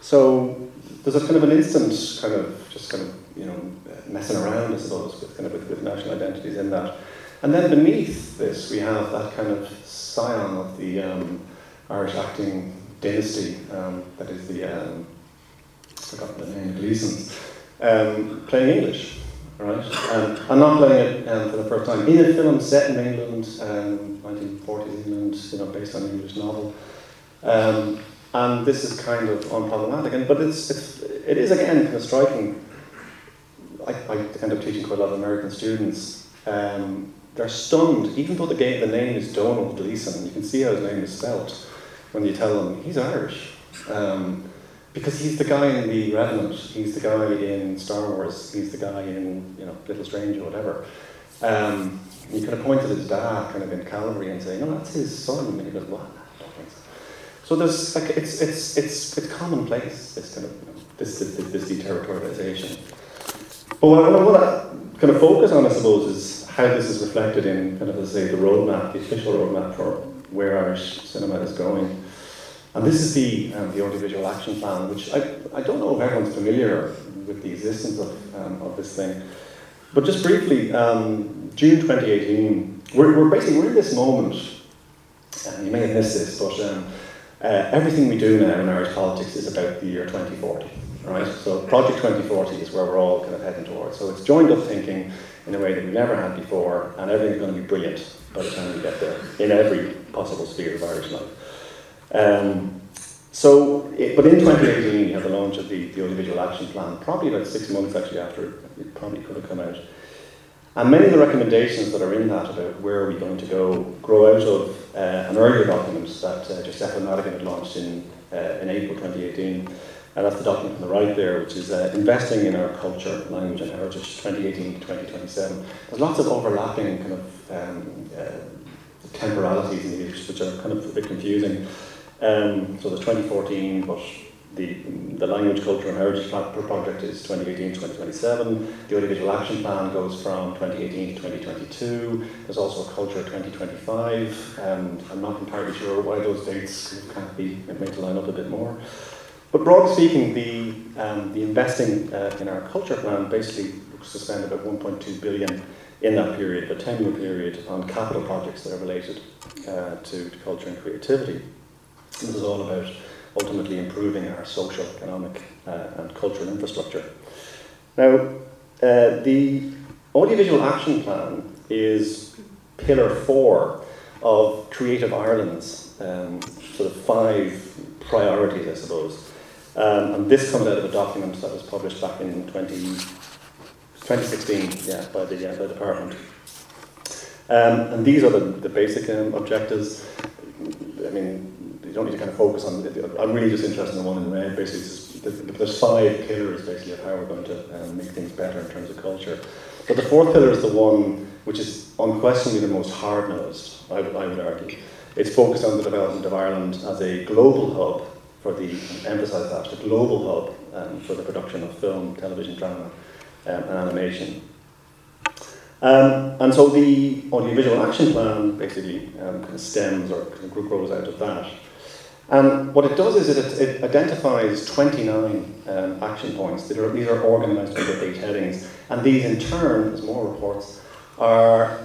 [0.00, 0.68] so
[1.02, 3.72] there's a kind of an instant kind of just kind of you know
[4.06, 6.96] messing around, I suppose, with kind of with, with national identities in that.
[7.42, 11.40] And then beneath this, we have that kind of scion of the um,
[11.88, 14.64] Irish acting dynasty um, that is the
[16.10, 17.34] forgotten the name, Gleeson,
[17.80, 19.18] um, playing English,
[19.58, 19.84] right?
[20.10, 23.06] Um, I'm not playing it um, for the first time in a film set in
[23.06, 26.74] England, 1940s um, England, you know, based on an English novel.
[27.42, 28.00] Um,
[28.34, 32.02] and this is kind of unproblematic, and, but it's, it's, it is again kind of
[32.02, 32.64] striking.
[33.86, 36.28] I, I end up teaching quite a lot of American students.
[36.46, 40.62] Um, they're stunned, even though the, game, the name is Domhnall Gleeson, you can see
[40.62, 41.52] how his name is spelt
[42.12, 43.52] when you tell them he's Irish.
[43.88, 44.47] Um,
[44.98, 48.78] because he's the guy in the Revenant, he's the guy in Star Wars, he's the
[48.78, 50.84] guy in you know Little Strange or whatever.
[51.40, 52.00] Um,
[52.32, 54.94] you kind of point to his dad, kind of in Calvary, and say, "No, that's
[54.94, 56.02] his son." And he goes, "What?"
[56.40, 56.44] I
[57.44, 57.56] so.
[57.56, 61.70] There's like it's it's it's it's commonplace this kind of you know, this, this this
[61.70, 62.78] deterritorialization.
[63.80, 67.00] But what I want to kind of focus on, I suppose, is how this is
[67.06, 69.98] reflected in kind of, I say, the roadmap, the official roadmap for
[70.32, 72.02] where Irish cinema is going.
[72.74, 75.18] And this is the, um, the audiovisual action plan, which I,
[75.54, 76.94] I don't know if everyone's familiar
[77.26, 79.22] with the existence of, um, of this thing.
[79.94, 84.34] But just briefly, um, June 2018, we're, we're basically we're in this moment,
[85.46, 86.86] and you may have missed this, but um,
[87.42, 90.68] uh, everything we do now in Irish politics is about the year 2040.
[91.04, 91.26] Right?
[91.26, 93.96] So Project 2040 is where we're all kind of heading towards.
[93.96, 95.10] So it's joined up thinking
[95.46, 98.42] in a way that we've never had before, and everything's going to be brilliant by
[98.42, 101.22] the time we get there in every possible sphere of Irish life.
[102.12, 102.80] Um,
[103.32, 106.98] so, it, but in 2018, you had the launch of the, the audiovisual action plan,
[106.98, 109.76] probably about six months actually after it probably could have come out.
[110.74, 113.46] And many of the recommendations that are in that about where are we going to
[113.46, 118.08] go grow out of uh, an earlier document that uh, Josepha Madigan had launched in,
[118.32, 119.68] uh, in April 2018.
[120.16, 123.24] And that's the document on the right there, which is uh, Investing in Our Culture,
[123.30, 125.66] Language and Heritage 2018 to 2027.
[125.90, 128.30] There's lots of overlapping kind of um, uh,
[129.12, 131.66] temporalities in these, which are kind of a bit confusing.
[132.20, 134.00] Um, so the 2014, but
[134.56, 134.74] the,
[135.18, 138.88] the Language, Culture and Heritage Project is 2018 to 2027.
[138.88, 142.26] The Audiovisual Action Plan goes from 2018 to 2022.
[142.44, 147.56] There's also a Culture 2025, and I'm not entirely sure why those dates can't be
[147.78, 148.76] made to line up a bit more.
[149.52, 154.18] But broadly speaking, the, um, the investing uh, in our culture plan basically looks to
[154.18, 155.62] spend about 1.2 billion
[156.02, 159.20] in that period, a 10 year period, on capital projects that are related
[159.68, 161.42] uh, to, to culture and creativity.
[162.12, 162.92] This is all about
[163.40, 167.04] ultimately improving our social, economic, uh, and cultural infrastructure.
[167.96, 168.28] Now,
[168.82, 169.70] uh, the
[170.14, 172.36] Audiovisual Action Plan is
[172.76, 173.84] pillar four
[174.22, 176.40] of Creative Ireland's um,
[176.76, 179.30] sort of five priorities, I suppose.
[179.76, 182.76] Um, and this comes out of a document that was published back in 20,
[184.00, 186.18] 2016 yeah, by, the, yeah, by the department.
[187.50, 190.04] Um, and these are the, the basic um, objectives.
[191.06, 191.57] I mean,
[191.88, 192.86] you don't need to kind of focus on.
[193.18, 194.56] I'm really just interested in the one in red.
[194.56, 198.68] Basically, there's five pillars basically of how we're going to um, make things better in
[198.68, 199.40] terms of culture.
[199.86, 203.90] But the fourth pillar is the one which is unquestionably the most hard nosed.
[203.90, 204.78] I, I would argue.
[205.16, 208.06] It's focused on the development of Ireland as a global hub
[208.42, 208.70] for the
[209.08, 212.90] emphasise that the global hub um, for the production of film, television, drama,
[213.46, 214.42] um, and animation.
[215.80, 220.52] Um, and so the audiovisual action plan basically um, kind of stems or kind of
[220.52, 221.50] grows out of that.
[222.30, 226.70] And what it does is it, it identifies 29 um, action points.
[226.70, 228.70] Are, these are organised under eight headings.
[228.90, 230.80] And these, in turn, as more reports,
[231.18, 231.80] are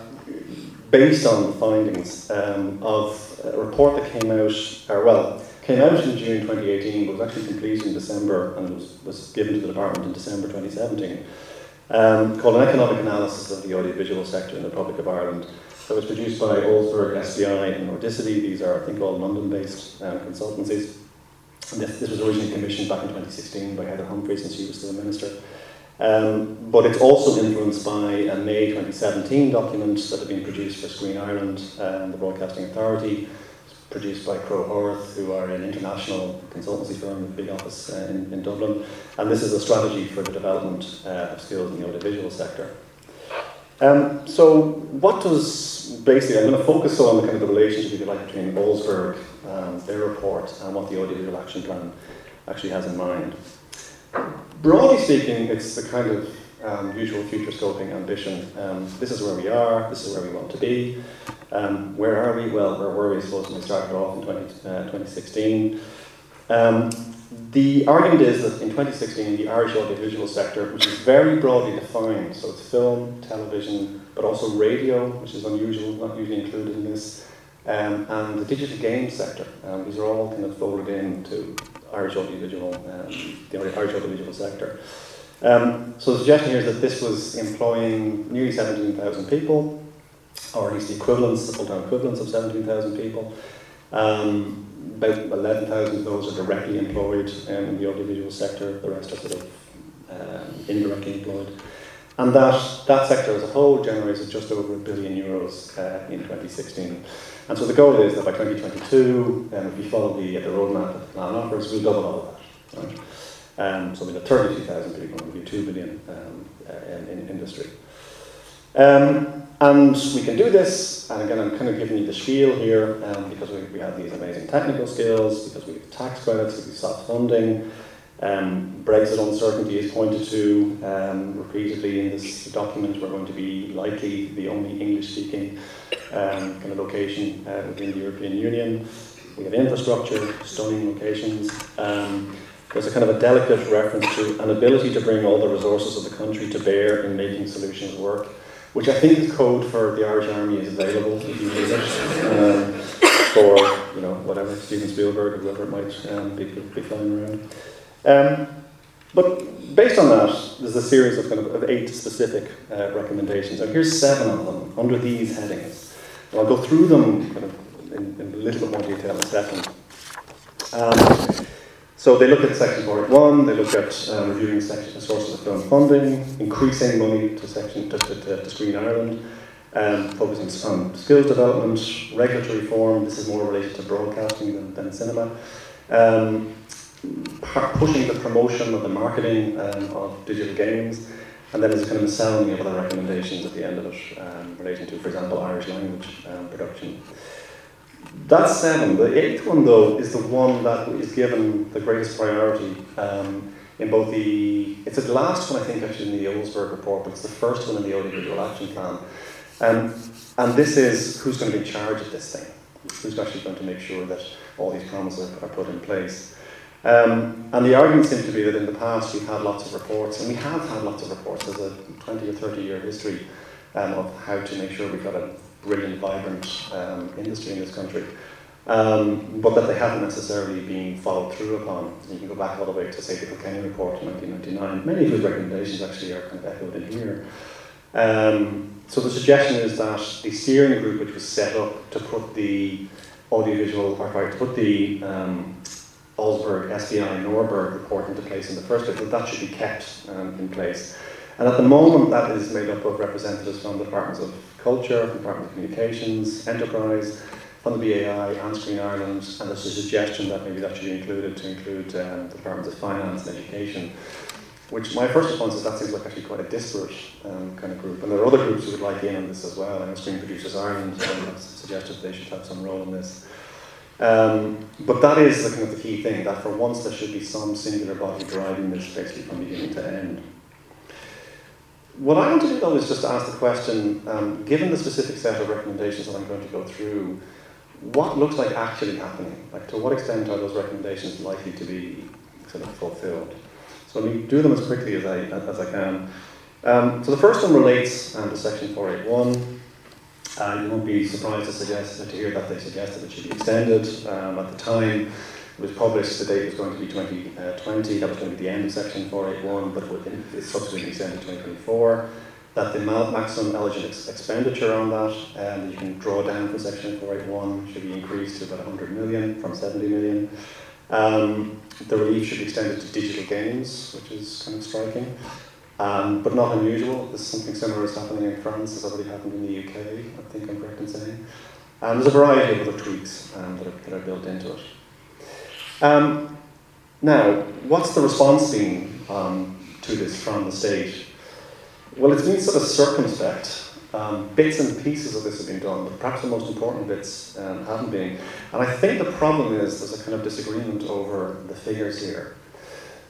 [0.91, 4.51] based on the findings um, of a report that came out,
[4.89, 9.01] or well, came out in June 2018, but was actually completed in December and was,
[9.03, 11.25] was given to the department in December 2017,
[11.89, 15.47] um, called An Economic Analysis of the Audiovisual Sector in the Republic of Ireland
[15.87, 18.39] that was produced by Olsberg, SPI, and Nordicity.
[18.39, 20.97] These are, I think, all London based um, consultancies.
[21.71, 24.91] This, this was originally commissioned back in 2016 by Heather Humphreys, since she was still
[24.91, 25.29] a minister.
[25.99, 30.87] Um, but it's also influenced by a May 2017 document that had been produced for
[30.87, 33.29] Screen Ireland and the Broadcasting Authority,
[33.89, 38.07] produced by Crowe Horwath, who are an international consultancy firm with a big office uh,
[38.09, 38.83] in, in, Dublin.
[39.17, 42.75] And this is a strategy for the development uh, of skills in the audiovisual sector.
[43.79, 45.72] Um, so, what does
[46.03, 48.53] basically, I'm going to focus on the kind of the relationship, if you like, between
[48.53, 49.17] Olsberg,
[49.47, 51.91] um, their report, and what the audiovisual action plan
[52.47, 53.35] actually has in mind.
[54.61, 56.29] Broadly speaking, it's the kind of
[56.63, 58.51] um, usual future scoping ambition.
[58.57, 61.03] Um, this is where we are, this is where we want to be.
[61.51, 62.49] Um, where are we?
[62.49, 65.79] Well, where were we, I suppose, when we started off in 20, uh, 2016?
[66.49, 66.89] Um,
[67.51, 72.35] the argument is that in 2016, the Irish audiovisual sector, which is very broadly defined,
[72.35, 77.27] so it's film, television, but also radio, which is unusual, not usually included in this,
[77.65, 79.45] um, and the digital game sector.
[79.63, 81.55] Um, these are all kind of folded into
[81.93, 84.79] Irish audiovisual, um, the Irish audiovisual sector.
[85.41, 89.83] Um, so the suggestion here is that this was employing nearly 17,000 people,
[90.55, 93.33] or at least the equivalents, the full-time equivalents of 17,000 people.
[93.91, 94.65] Um,
[94.97, 99.17] about 11,000 of those are directly employed um, in the audiovisual sector, the rest are
[99.17, 99.51] sort of
[100.09, 101.61] um, indirectly employed.
[102.17, 106.19] And that, that sector as a whole generated just over a billion euros uh, in
[106.19, 107.03] 2016.
[107.49, 110.93] And so the goal is that by 2022, um, if we follow the, the roadmap
[110.93, 112.39] that the plan offers, we'll double all of
[112.71, 112.87] that.
[112.87, 112.99] Right?
[113.57, 117.69] Um, so we'll have 32,000 people, we'll be 2 billion um, uh, in, in, industry.
[118.75, 122.55] Um, and we can do this, and again, I'm kind of giving you the spiel
[122.57, 126.55] here um, because we, we have these amazing technical skills, because we have tax credits,
[126.55, 127.71] because we have soft funding.
[128.23, 133.01] Um, Brexit uncertainty is pointed to um, repeatedly in this document.
[133.01, 135.59] We're going to be likely the only English speaking
[136.13, 138.87] um, kind of location uh, within the European Union.
[139.37, 141.51] We have infrastructure, stunning locations.
[141.77, 142.37] Um,
[142.71, 145.97] there's a kind of a delicate reference to an ability to bring all the resources
[145.97, 148.29] of the country to bear in making solutions work
[148.73, 152.25] which I think is code for the Irish Army is available if you need it
[152.25, 152.73] um,
[153.33, 153.57] for
[153.95, 157.49] you know whatever Steven Spielberg or whoever it might um, be, be flying around.
[158.05, 158.47] Um,
[159.13, 163.59] but based on that, there's a series of kind of, of eight specific uh, recommendations,
[163.59, 165.95] and here's seven of them under these headings.
[166.31, 169.21] And I'll go through them kind of in, in a little bit more detail in
[169.21, 169.67] a second.
[170.73, 171.45] Um,
[171.95, 175.61] so they look at Section 481, they look at um, reviewing section, sources of film
[175.69, 179.23] funding, increasing money to, section, to, to, to Screen Ireland,
[179.73, 181.79] um, focusing on skills development,
[182.15, 185.31] regulatory reform, this is more related to broadcasting than, than cinema,
[185.89, 186.53] um,
[187.41, 191.09] pushing the promotion of the marketing um, of digital games,
[191.51, 194.19] and then there's kind of a miscellany of other recommendations at the end of it
[194.19, 197.01] um, relating to, for example, Irish language um, production.
[198.27, 198.95] That's seven.
[198.95, 203.89] The eighth one, though, is the one that is given the greatest priority um, in
[203.89, 204.77] both the.
[204.85, 207.67] It's the last one, I think, actually, in the Olsberg report, but it's the first
[207.67, 208.97] one in the audiovisual action plan.
[209.61, 209.93] Um,
[210.37, 212.51] and this is who's going to be in charge of this thing,
[213.01, 214.21] who's actually going to make sure that
[214.57, 216.35] all these promises are put in place.
[216.83, 219.73] Um, and the argument seems to be that in the past we've had lots of
[219.73, 221.45] reports, and we have had lots of reports.
[221.45, 223.25] There's a 20 or 30 year history
[223.75, 225.29] um, of how to make sure we've got a
[225.63, 228.03] brilliant, vibrant um, industry in this country.
[228.65, 231.97] Um, but that they haven't necessarily been followed through upon.
[232.09, 234.85] You can go back all the way to, say, the Kilkenny report in 1999.
[234.85, 237.25] Many of whose recommendations actually are kind of echoed in here.
[237.93, 242.33] Um, so the suggestion is that the steering group, which was set up to put
[242.35, 242.87] the
[243.31, 245.03] audiovisual, or to put the
[246.23, 250.07] Olsberg, SPI, Norberg report into place in the first place, but that should be kept
[250.07, 250.97] um, in place.
[251.37, 255.01] And at the moment, that is made up of representatives from the departments of Culture,
[255.01, 257.21] from the Department of Communications, Enterprise,
[257.61, 260.91] from the BAI and Screen Ireland, and there's a suggestion that maybe that should be
[260.91, 263.91] included to include um, the Departments of Finance and Education.
[264.69, 266.95] Which my first response is that seems like actually quite a disparate
[267.25, 269.43] um, kind of group, and there are other groups who would like in on this
[269.45, 269.79] as well.
[269.79, 273.27] Know Screen Producers Ireland um, suggested they should have some role in this.
[273.99, 277.13] Um, but that is the kind of the key thing that for once there should
[277.13, 280.23] be some singular body driving this basically from beginning to end.
[281.97, 284.77] What I want to do though is just to ask the question, um, given the
[284.77, 287.21] specific set of recommendations that I'm going to go through,
[287.81, 289.47] what looks like actually happening?
[289.51, 292.09] Like to what extent are those recommendations likely to be
[292.47, 293.35] sort of fulfilled?
[293.87, 296.11] So let me do them as quickly as I, as I can.
[296.63, 299.61] Um, so the first one relates um, to section 481.
[300.37, 303.31] Uh, you won't be surprised to, suggest, to hear that they suggested it should be
[303.31, 303.85] extended.
[304.07, 305.11] Um, at the time,
[305.57, 308.37] it was published, the date was going to be 2020, uh, that was going to
[308.37, 309.83] be the end of section 481, but
[310.33, 312.09] it's subsequently extended to 2024.
[312.55, 316.99] That the maximum eligible ex- expenditure on that um, you can draw down for section
[316.99, 320.29] 481 should be increased to about 100 million from 70 million.
[320.89, 325.15] Um, the relief should be extended to digital games, which is kind of striking,
[325.79, 327.07] um, but not unusual.
[327.07, 330.29] This is something similar is happening in France, has already happened in the UK, I
[330.31, 331.25] think I'm correct in saying.
[331.81, 334.59] And there's a variety of other tweaks um, that, are, that, are, built into it.
[335.81, 336.37] Um,
[337.01, 341.07] now, what's the response been um, to this from the state?
[341.97, 343.71] Well, it's been sort of circumspect.
[343.93, 347.37] Um, bits and pieces of this have been done, but perhaps the most important bits
[347.37, 348.17] um, haven't been.
[348.51, 352.35] And I think the problem is there's a kind of disagreement over the figures here.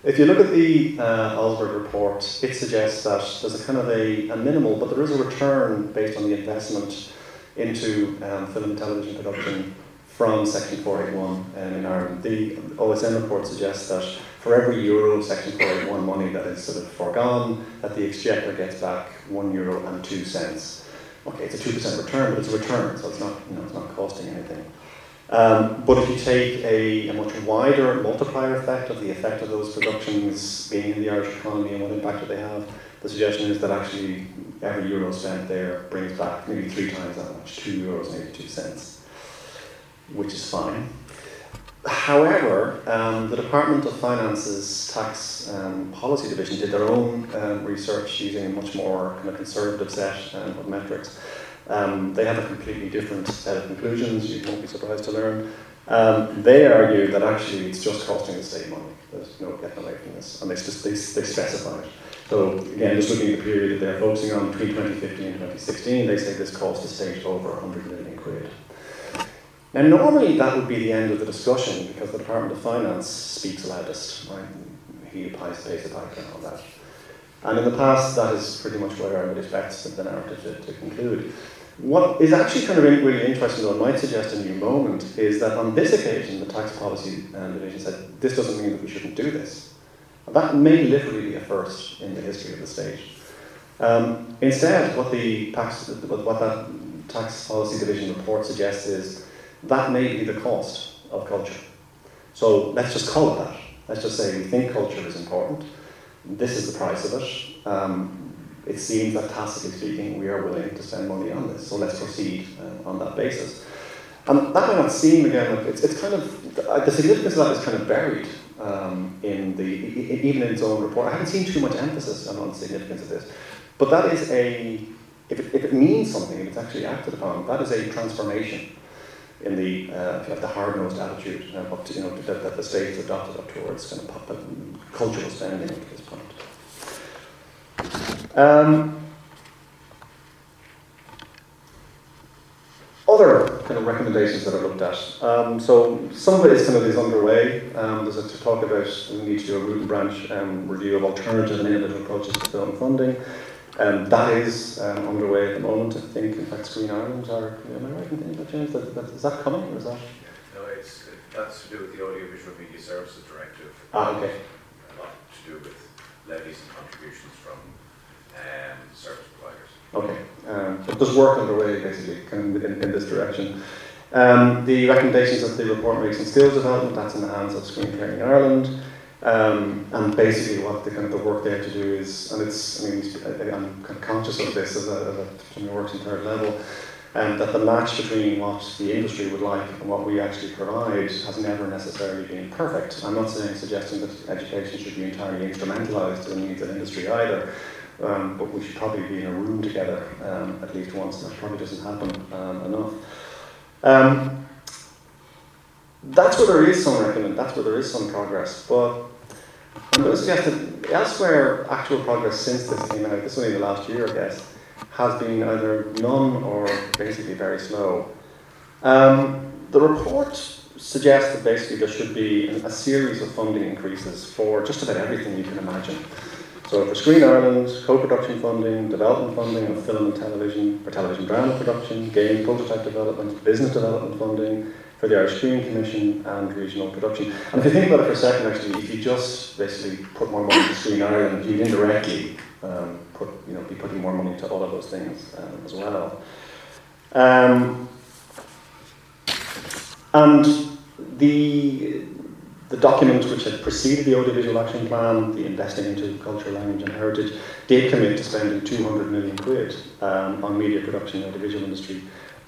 [0.04, 3.88] If you look at the uh, Olsberg report, it suggests that there's a kind of
[3.88, 7.14] a, a, minimal, but there is a return based on the investment
[7.56, 9.74] into um, film and television production
[10.08, 12.22] from Section 481 um, in Ireland.
[12.22, 14.04] The OSN report suggests that
[14.42, 18.52] for every euro of Section 481 money that is sort of foregone, that the Exchequer
[18.58, 20.86] gets back one euro and two cents.
[21.26, 23.74] Okay, it's a 2% return, but it's a return, so it's not, you know, it's
[23.74, 24.66] not costing anything.
[25.30, 29.50] Um, but if you take a, a, much wider multiplier effect of the effect of
[29.50, 32.68] those productions being in the Irish economy and what impact do they have,
[33.02, 34.28] the suggestion is that actually
[34.62, 38.48] every euro spent there brings back maybe three times that much, two euros maybe two
[38.48, 39.06] cents,
[40.14, 40.90] which is fine.
[41.86, 48.22] However, um, the Department of Finance's tax um, policy division did their own um, research
[48.22, 51.20] using a much more kind of conservative set um, of metrics.
[51.68, 55.54] Um, they have a completely different set of conclusions, you won't be surprised to learn.
[55.88, 58.84] Um, they argue that actually it's just costing the state money.
[59.12, 61.90] There's no getting away from this, and they, just, they, they specify it.
[62.30, 66.08] So again, just looking at the period that they're focusing on between 2015 and 2016,
[66.08, 68.50] they say this cost the state over 100 million quid.
[69.74, 73.08] Now, normally that would be the end of the discussion because the Department of Finance
[73.08, 74.30] speaks loudest.
[74.30, 74.46] Right?
[75.12, 76.62] He pays, pays the piper and all that.
[77.44, 80.72] And in the past, that is pretty much where I would expect the narrative to,
[80.72, 81.34] to conclude.
[81.80, 85.40] What is actually kind of really interesting, though, I might suggest a new moment, is
[85.40, 88.88] that on this occasion, the tax policy um, division said this doesn't mean that we
[88.88, 89.74] shouldn't do this.
[90.32, 93.00] That may literally be a first in the history of the state.
[93.80, 96.68] Um, instead, what the tax, what that
[97.10, 99.28] tax policy division report suggests is
[99.64, 101.60] that may be the cost of culture.
[102.34, 103.60] So let's just call it that.
[103.88, 105.66] Let's just say we think culture is important.
[106.26, 107.68] This is the price of it.
[107.68, 108.34] Um,
[108.66, 111.68] it seems that tacitly speaking, we are willing to spend money on this.
[111.68, 113.66] So let's proceed uh, on that basis.
[114.28, 115.58] And that might not seem again.
[115.68, 118.28] It's, it's kind of the significance of that is kind of buried
[118.62, 121.08] um, in the even in its own report.
[121.08, 123.30] I haven't seen too much emphasis on the significance of this,
[123.78, 124.80] but that is a
[125.30, 128.70] if it, if it means something, if it's actually acted upon, that is a transformation
[129.44, 132.90] in the uh, the hard-nosed attitude uh, up to, you know, that, that the state
[132.90, 136.22] has adopted up towards kind of cultural spending at this point.
[138.38, 139.00] Um,
[143.08, 145.24] other kind of recommendations that I looked at.
[145.24, 147.74] Um, so some of it is kind of is underway.
[147.76, 150.68] Um, there's a to talk about we need to do a root and branch um,
[150.68, 153.16] review of alternative and innovative approaches to film funding.
[153.80, 155.96] Um, that is um, underway at the moment.
[155.96, 157.58] I think, in fact, Screen Ireland are.
[157.76, 158.74] Am I right in thinking that, James?
[158.74, 159.98] That, that, is that coming or is that?
[160.54, 163.74] No, it's that's to do with the Audiovisual Media Services Directive.
[163.94, 164.32] Ah, okay.
[164.96, 165.10] A lot
[165.44, 165.76] to do with
[166.28, 167.58] levies and contributions from
[168.36, 169.70] um, service providers.
[169.96, 170.18] Okay,
[170.48, 173.64] um, so there's work underway basically of in, in this direction.
[174.12, 177.64] Um, the recommendations that the report makes in skills development, that's in the hands of
[177.64, 178.70] Screen Ireland.
[179.24, 182.42] Um, and basically, what the kind of the work they have to do is, and
[182.42, 186.00] it's, I mean, I'm kind of conscious of this as a, as a works in
[186.00, 186.60] third level,
[187.16, 191.10] and that the match between what the industry would like and what we actually provide
[191.10, 193.02] has never necessarily been perfect.
[193.06, 197.08] I'm not saying suggesting that education should be entirely instrumentalized to the needs of industry
[197.08, 197.54] either,
[198.02, 201.24] um, but we should probably be in a room together um, at least once.
[201.24, 202.94] That probably doesn't happen um, enough.
[203.84, 204.46] Um,
[206.04, 209.13] that's where there is some reckoning, that's where there is some progress, but
[209.92, 213.54] I'm going to suggest that elsewhere, actual progress since this came out, this is only
[213.54, 214.54] the last year, I guess,
[214.92, 216.68] has been either none or
[216.98, 218.10] basically very slow.
[218.82, 220.36] Um, the report
[220.78, 225.38] suggests that basically there should be a series of funding increases for just about everything
[225.38, 225.98] you can imagine.
[226.70, 231.58] So for Screen Ireland, co-production funding, development funding of film and television, for television drama
[231.58, 234.74] production, game prototype development, business development funding,
[235.04, 237.34] for the Irish Screen Commission and regional production.
[237.52, 240.32] And if you think about it for a second, actually, if you just basically put
[240.32, 244.32] more money into Screen Ireland, you'd indirectly um, put, you know, be putting more money
[244.32, 246.22] into all of those things um, as well.
[247.12, 247.90] Um,
[250.14, 250.46] and
[251.18, 252.06] the
[252.70, 256.92] the document which had preceded the Audiovisual Action Plan, the Investing into Culture, Language and
[256.94, 257.34] Heritage,
[257.68, 262.02] did commit to spending 200 million quid um, on media production in the audiovisual industry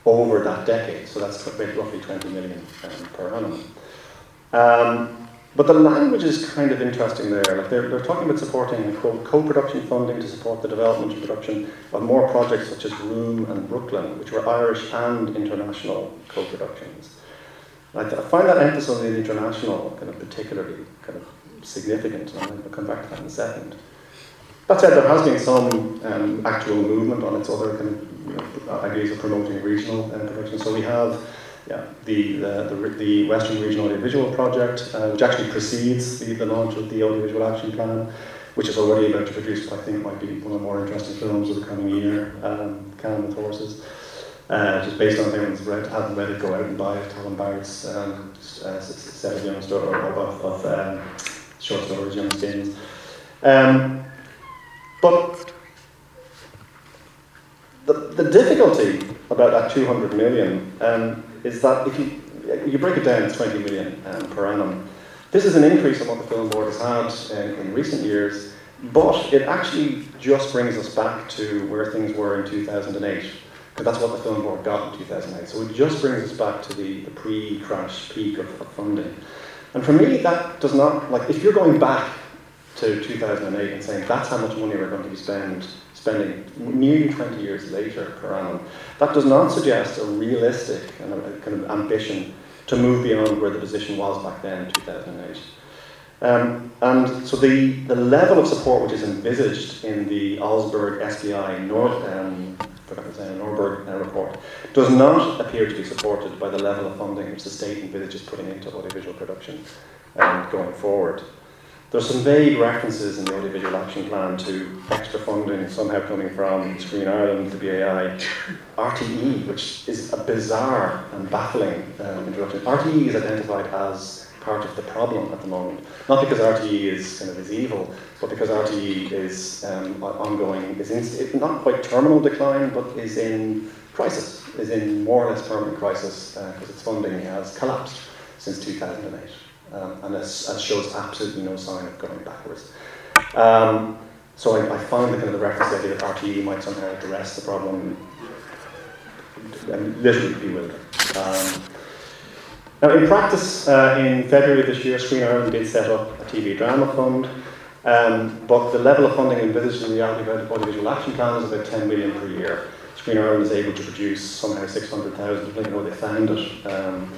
[0.06, 1.08] over that decade.
[1.08, 3.64] So that's roughly 20 million um, per annum.
[4.54, 5.26] Um,
[5.56, 7.44] but the language is kind of interesting there.
[7.58, 11.72] Like they're, they're talking about supporting quote, co-production funding to support the development and production
[11.94, 17.16] of more projects such as Room and Brooklyn, which were Irish and international co-productions.
[17.94, 21.28] I, I find that emphasis on the international kind of particularly kind of
[21.66, 23.76] significant, and I'll come back to that in a second.
[24.68, 28.66] That said, there has been some um, actual movement on its other kind of you
[28.66, 30.58] know, ideas of promoting regional uh, production.
[30.58, 31.22] So we have
[31.70, 36.76] yeah, the, the, the, Western Regional Audiovisual Project, uh, which actually precedes the, the launch
[36.78, 38.12] of the Audiovisual Action Plan,
[38.56, 40.84] which is already about to produce what I think might be one of the more
[40.84, 43.84] interesting films of the coming year, um, Calm with Horses.
[44.48, 47.12] Uh, just based on anyone's read, haven't read it, go out and buy it.
[47.16, 48.32] Colin Barrett's um,
[48.64, 51.18] uh, set of young story of, of, of um,
[51.60, 52.76] short stories, young skins.
[53.42, 54.05] Um,
[55.06, 55.54] but
[57.86, 62.24] the, the difficulty about that 200 million um, is that if you,
[62.66, 64.90] you break it down, it's 20 million um, per annum.
[65.30, 68.56] This is an increase on what the Film Board has had in, in recent years,
[68.94, 73.32] but it actually just brings us back to where things were in 2008
[73.76, 75.48] because that's what the Film Board got in 2008.
[75.48, 79.16] So it just brings us back to the, the pre-crash peak of, of, funding.
[79.76, 82.10] And for me, that does not, like, if you're going back
[82.78, 87.14] to 2008 and saying that's how much money we're going to be spend, spending nearly
[87.14, 88.60] 20 years later per annum,
[89.00, 92.34] that does not suggest a realistic and a, kind of ambition
[92.68, 95.42] to move beyond where the position was back then in 2008.
[96.22, 101.66] Um, and so the, the level of support which is envisaged in the Olsberg SPI
[101.66, 102.58] North, um,
[102.88, 104.38] Norberg uh, report
[104.74, 108.22] does not appear to be supported by the level of funding which the state envisages
[108.22, 109.64] putting into audiovisual production
[110.18, 111.22] um, going forward.
[111.96, 116.78] There's some vague references in the Audiovisual Action Plan to extra funding somehow coming from
[116.78, 118.20] Screen Ireland, the BAI,
[118.78, 122.60] RTE, which is a bizarre and baffling um, introduction.
[122.60, 127.20] RTE is identified as part of the problem at the moment, not because RTE is
[127.20, 127.90] kind of is evil,
[128.20, 133.72] but because RTE is um, ongoing, is in, not quite terminal decline, but is in
[133.94, 138.02] crisis, is in more or less permanent crisis because uh, its funding has collapsed
[138.38, 142.72] since 2008 um, and as, shows absolutely no sign of going backwards.
[143.34, 143.98] Um,
[144.36, 147.38] so I, I, find the kind of the reference idea that RTE might somehow address
[147.38, 147.96] the problem
[149.72, 150.80] and literally bewildered.
[151.16, 151.62] Um,
[152.82, 156.58] now, in practice, uh, in February this year, Screen Ireland did set up a TV
[156.58, 157.28] drama fund,
[157.86, 161.88] um, but the level of funding envisaged in the Audiovisual Action Plan is about 10
[161.88, 162.68] million per year.
[162.96, 166.66] Screen Ireland is able to produce somehow 600,000, I don't know they found it.
[166.66, 167.14] Um,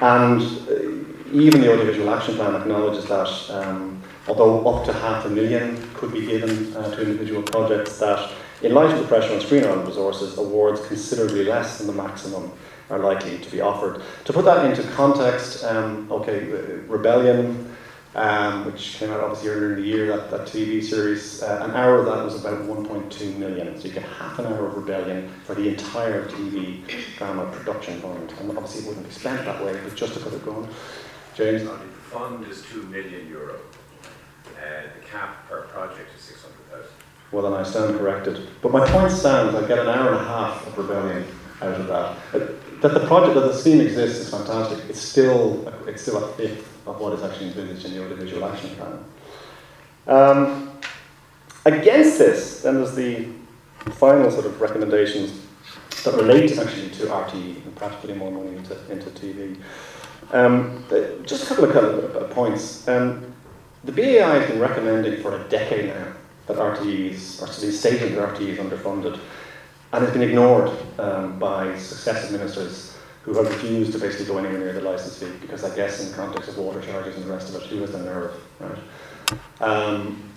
[0.00, 5.30] and uh, even the Audiovisual Action Plan acknowledges that um, although up to half a
[5.30, 8.30] million could be given uh, to individual projects, that
[8.62, 12.52] in light of the pressure on Screen Ireland resources, awards considerably less than the maximum
[12.90, 14.02] are likely to be offered.
[14.26, 16.44] To put that into context, um, okay,
[16.86, 17.72] Rebellion
[18.14, 21.42] um, which came out obviously earlier in the year, that, that TV series.
[21.42, 23.78] Uh, an hour of that was about 1.2 million.
[23.80, 26.82] So you get half an hour of Rebellion for the entire TV
[27.16, 28.34] drama production fund.
[28.40, 30.68] And obviously it wouldn't be spent that way, but just to put it going.
[31.34, 31.62] James?
[31.62, 31.68] The
[32.10, 33.54] fund is 2 million euro.
[33.54, 36.86] Uh, the cap per project is 600,000.
[37.30, 38.48] Well, then I stand corrected.
[38.60, 41.24] But my point stands, I get an hour and a half of Rebellion
[41.62, 42.16] out of that.
[42.34, 42.46] Uh,
[42.82, 44.78] that the project, that the scheme exists is fantastic.
[44.90, 48.70] It's still, it's still a fifth of what is actually envisaged in the audiovisual action
[48.76, 49.04] plan.
[50.08, 50.78] Um,
[51.64, 53.28] against this, then there's the
[53.92, 55.46] final sort of recommendations
[56.04, 59.56] that relate actually to RTE and perhaps putting more money into, into TV.
[60.32, 60.84] Um,
[61.24, 62.88] just a couple of, of points.
[62.88, 63.32] Um,
[63.84, 66.12] the BAI has been recommending for a decade now
[66.46, 69.20] that RTE is, or stating that RTE is underfunded,
[69.92, 74.58] and has been ignored um, by successive ministers who have refused to basically go anywhere
[74.58, 77.54] near the license fee because I guess in context of water charges and the rest
[77.54, 78.78] of it, who has the nerve, right?
[79.60, 80.32] Um,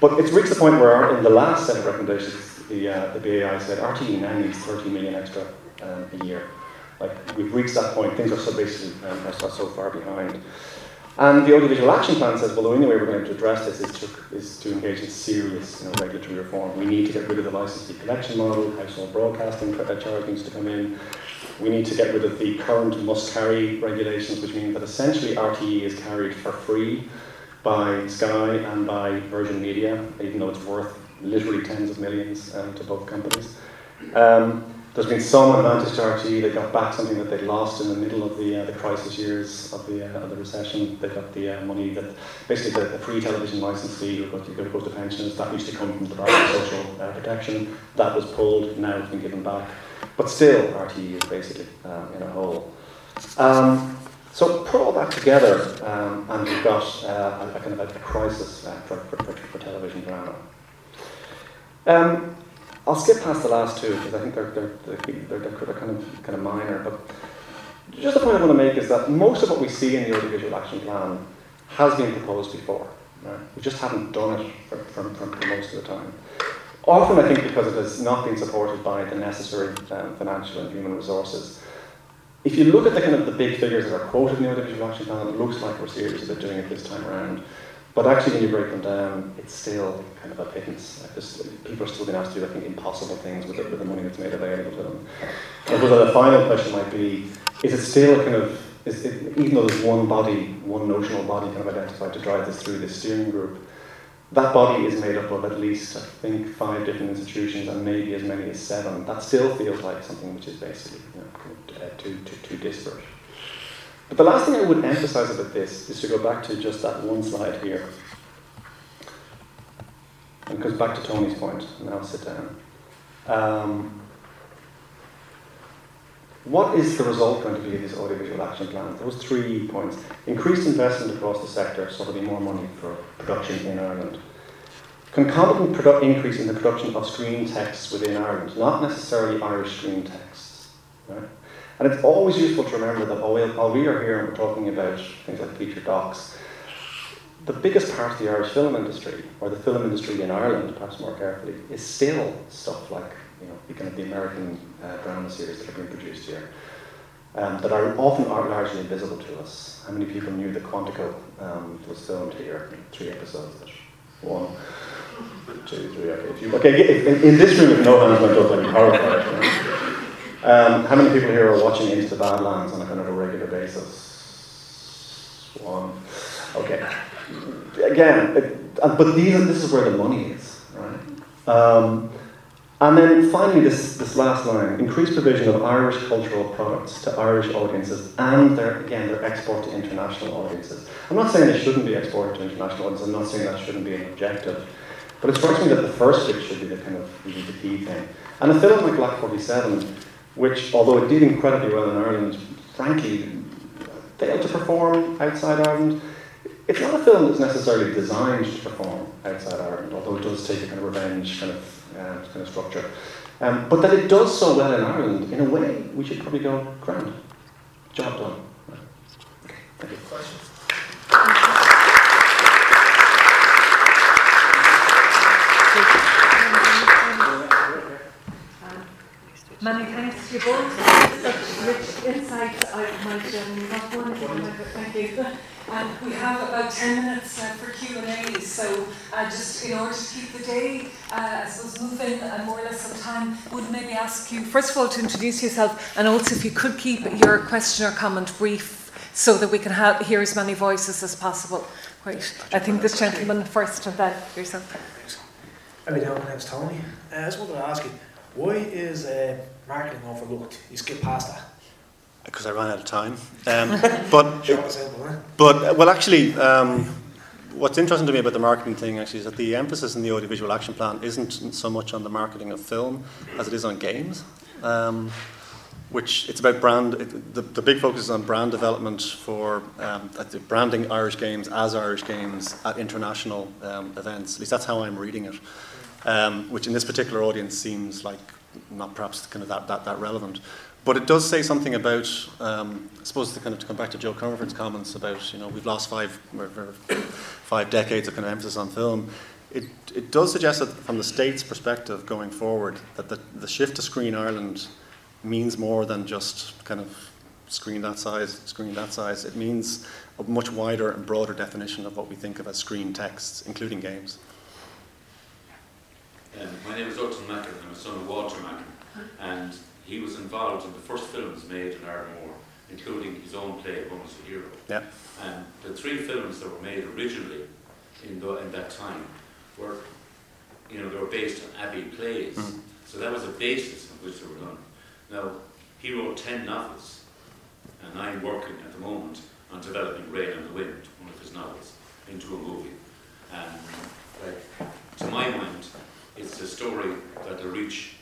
[0.00, 3.20] but it's reached the point where in the last set of recommendations, the, uh, the
[3.20, 5.46] BAI said RTE now needs 30 million extra
[5.82, 6.48] um, a year.
[7.00, 10.42] Like we've reached that point, things are so basically um, are so, far behind.
[11.16, 13.80] And the Audiovisual Action Plan says, well, the only way we're going to address this
[13.80, 16.76] is to, is to engage in serious you know, regulatory reform.
[16.76, 20.42] We need to get rid of the license fee collection model, household broadcasting charge needs
[20.42, 20.98] to come in.
[21.60, 25.36] We need to get rid of the current must carry regulations, which mean that essentially
[25.36, 27.08] RTE is carried for free
[27.62, 32.74] by Sky and by Virgin Media, even though it's worth literally tens of millions um,
[32.74, 33.56] to both companies.
[34.14, 36.42] Um, there's been some advantage to RTE.
[36.42, 39.18] They got back something that they lost in the middle of the, uh, the crisis
[39.18, 40.98] years of the, uh, of the recession.
[41.00, 42.14] They got the uh, money that
[42.46, 45.68] basically the, the free television license fee that goes, to, goes to pensions that used
[45.68, 47.76] to come from the Department of Social uh, Protection.
[47.96, 48.78] That was pulled.
[48.78, 49.68] Now it's been given back.
[50.16, 52.72] But still, RTE is basically um, in a hole.
[53.36, 53.98] Um,
[54.34, 58.66] So put all that together, um, and you've got uh, a, kind of a, crisis
[58.66, 60.34] uh, for, for, for, for, television drama.
[61.86, 62.36] Um,
[62.86, 66.22] I'll skip past the last two because I think they're, they're, they're, they're, kind, of,
[66.22, 66.80] kind of minor.
[66.84, 67.00] But
[67.98, 70.10] just the point I want to make is that most of what we see in
[70.10, 71.18] the audiovisual action plan
[71.68, 72.86] has been proposed before.
[73.22, 73.38] Right?
[73.56, 76.12] We just haven't done it for, for, for, most of the time.
[76.86, 80.72] Often, I think, because it has not been supported by the necessary um, financial and
[80.72, 81.62] human resources.
[82.44, 84.50] If you look at the kind of the big figures that are quoted in the
[84.52, 87.42] audiovisual action plan, it looks like we're serious about doing it this time around.
[87.94, 91.06] But actually, when you break them down, it's still kind of a pittance.
[91.64, 93.84] People are still being asked to do, I think, impossible things with, it, with the
[93.84, 95.06] money that's made available to them.
[95.66, 97.30] I suppose the final question might be,
[97.62, 101.60] is it still kind of it, even though there's one body, one notional body kind
[101.60, 103.66] of identified to drive this through this steering group,
[104.32, 108.14] that body is made up of at least, I think, five different institutions and maybe
[108.14, 109.06] as many as seven.
[109.06, 113.04] That still feels like something which is basically you know, uh, too, too, too disparate.
[114.08, 116.82] But the last thing I would emphasize about this is to go back to just
[116.82, 117.88] that one slide here.
[120.46, 122.56] And goes back to Tony's point, and then I'll sit down.
[123.26, 124.00] Um,
[126.44, 128.94] what is the result going to be of this audiovisual action plan?
[128.98, 129.96] Those three points.
[130.26, 134.18] Increased investment across the sector, so there'll be more money for production in Ireland.
[135.12, 140.02] Concomitant produ- increase in the production of screen texts within Ireland, not necessarily Irish screen
[140.02, 140.72] texts.
[141.08, 141.28] Right?
[141.78, 145.00] And it's always useful to remember that while we are here and we're talking about
[145.26, 146.38] things like feature docs,
[147.46, 151.00] the biggest part of the Irish film industry, or the film industry in Ireland, perhaps
[151.00, 155.28] more carefully, is still stuff like you know, the kind of the American uh, drama
[155.28, 156.50] series that are being produced here,
[157.34, 159.84] um, that are often are largely invisible to us.
[159.86, 162.70] How many people knew that Quantico um, was filmed here?
[162.92, 163.56] Three episodes.
[164.22, 164.48] One,
[165.66, 166.10] two, three.
[166.10, 166.80] Okay, if you, okay.
[166.80, 169.60] If, in, in, this room, if no hands went up, I'd be horrified.
[170.44, 173.12] Um, how many people here are watching Into the Badlands on a kind of a
[173.12, 175.48] regular basis?
[175.62, 175.98] One.
[176.54, 176.86] Okay.
[177.82, 181.48] Again, it, but these, this is where the money is, right?
[181.48, 182.10] Um,
[182.82, 187.54] and then finally, this, this last line increased provision of Irish cultural products to Irish
[187.54, 190.86] audiences and their, again, their export to international audiences.
[191.08, 193.86] I'm not saying they shouldn't be exported to international audiences, I'm not saying that shouldn't
[193.86, 194.68] be an objective.
[195.22, 197.82] But it strikes me that the first bit should be the kind of the key
[197.82, 198.06] thing.
[198.40, 199.96] And a film like Black 47,
[200.34, 202.38] which, although it did incredibly well in Ireland,
[202.74, 203.28] frankly,
[204.18, 206.00] failed to perform outside Ireland.
[206.66, 210.62] It's not a film that's necessarily designed to perform outside Ireland, although it does take
[210.62, 212.90] a kind of revenge kind of uh, kind of structure.
[213.40, 216.40] Um, but that it does so well in Ireland, in a way, we should probably
[216.40, 217.12] go, grand,
[217.92, 218.40] job done.
[219.44, 219.98] Okay, thank you.
[220.08, 220.53] Questions?
[229.64, 230.78] Many thanks to you both.
[231.22, 232.70] Such rich insights.
[232.74, 234.14] I might um, not one.
[234.14, 235.26] Thank you.
[235.70, 240.14] And we have about 10 minutes uh, for Q&A, so uh, just in order to
[240.14, 243.92] keep the day, uh, I suppose, moving uh, more or less on time, would maybe
[243.92, 247.38] ask you, first of all, to introduce yourself, and also if you could keep your
[247.38, 251.66] question or comment brief so that we can have, hear as many voices as possible.
[252.04, 252.16] Right.
[252.52, 254.70] I think this gentleman first, and then yourself.
[255.86, 256.80] Hello, my name's Tony.
[257.10, 257.90] Uh, I just wanted to ask you,
[258.34, 259.38] why is uh,
[259.68, 260.60] marketing overlooked?
[260.70, 261.42] You skip past that
[262.24, 263.16] because I ran out of time.
[263.46, 264.46] Um, but,
[265.36, 266.84] but well, actually, um,
[267.52, 270.12] what's interesting to me about the marketing thing actually is that the emphasis in the
[270.12, 273.04] audiovisual action plan isn't so much on the marketing of film
[273.38, 274.24] as it is on games.
[274.62, 275.10] Um,
[275.90, 276.94] which it's about brand.
[276.94, 280.10] It, the, the big focus is on brand development for um,
[280.48, 284.34] branding Irish games as Irish games at international um, events.
[284.34, 285.36] At least that's how I'm reading it.
[286.04, 288.18] Um, which in this particular audience seems like
[288.70, 290.40] not perhaps kind of that, that, that relevant.
[290.84, 292.08] But it does say something about,
[292.40, 295.38] um, I suppose, to kind of to come back to Joe Comerford's comments about, you
[295.38, 296.10] know, we've lost five,
[297.44, 299.08] five decades of kind of emphasis on film.
[299.50, 303.76] It, it does suggest that from the state's perspective going forward, that the, the shift
[303.76, 304.66] to Screen Ireland
[305.22, 307.10] means more than just kind of
[307.48, 309.24] screen that size, screen that size.
[309.24, 309.86] It means
[310.18, 313.80] a much wider and broader definition of what we think of as screen texts, including
[313.80, 314.18] games.
[316.40, 317.52] Um, my name is Ultan Macken.
[317.64, 318.64] I'm a son of Walter Macken.
[319.20, 322.34] And he was involved in the first films made in Ardmore,
[322.70, 324.46] including his own play, Home Is the Hero.
[324.68, 324.82] Yeah.
[325.22, 327.42] And the three films that were made originally
[328.04, 329.06] in, the, in that time
[329.58, 329.76] were,
[330.70, 332.36] you know, they were based on Abbey plays.
[332.36, 332.60] Mm.
[332.86, 334.58] So that was a basis on which they were done.
[335.10, 335.30] Now,
[335.78, 337.04] he wrote 10 novels,
[337.82, 339.20] and I'm working at the moment
[339.52, 341.74] on developing Rain on the Wind, one of his novels,
[342.10, 342.70] into a movie.
[343.32, 343.52] And,
[344.24, 344.68] like,
[344.98, 345.66] to my mind,
[346.16, 346.94] it's a story
[347.26, 347.96] that will reach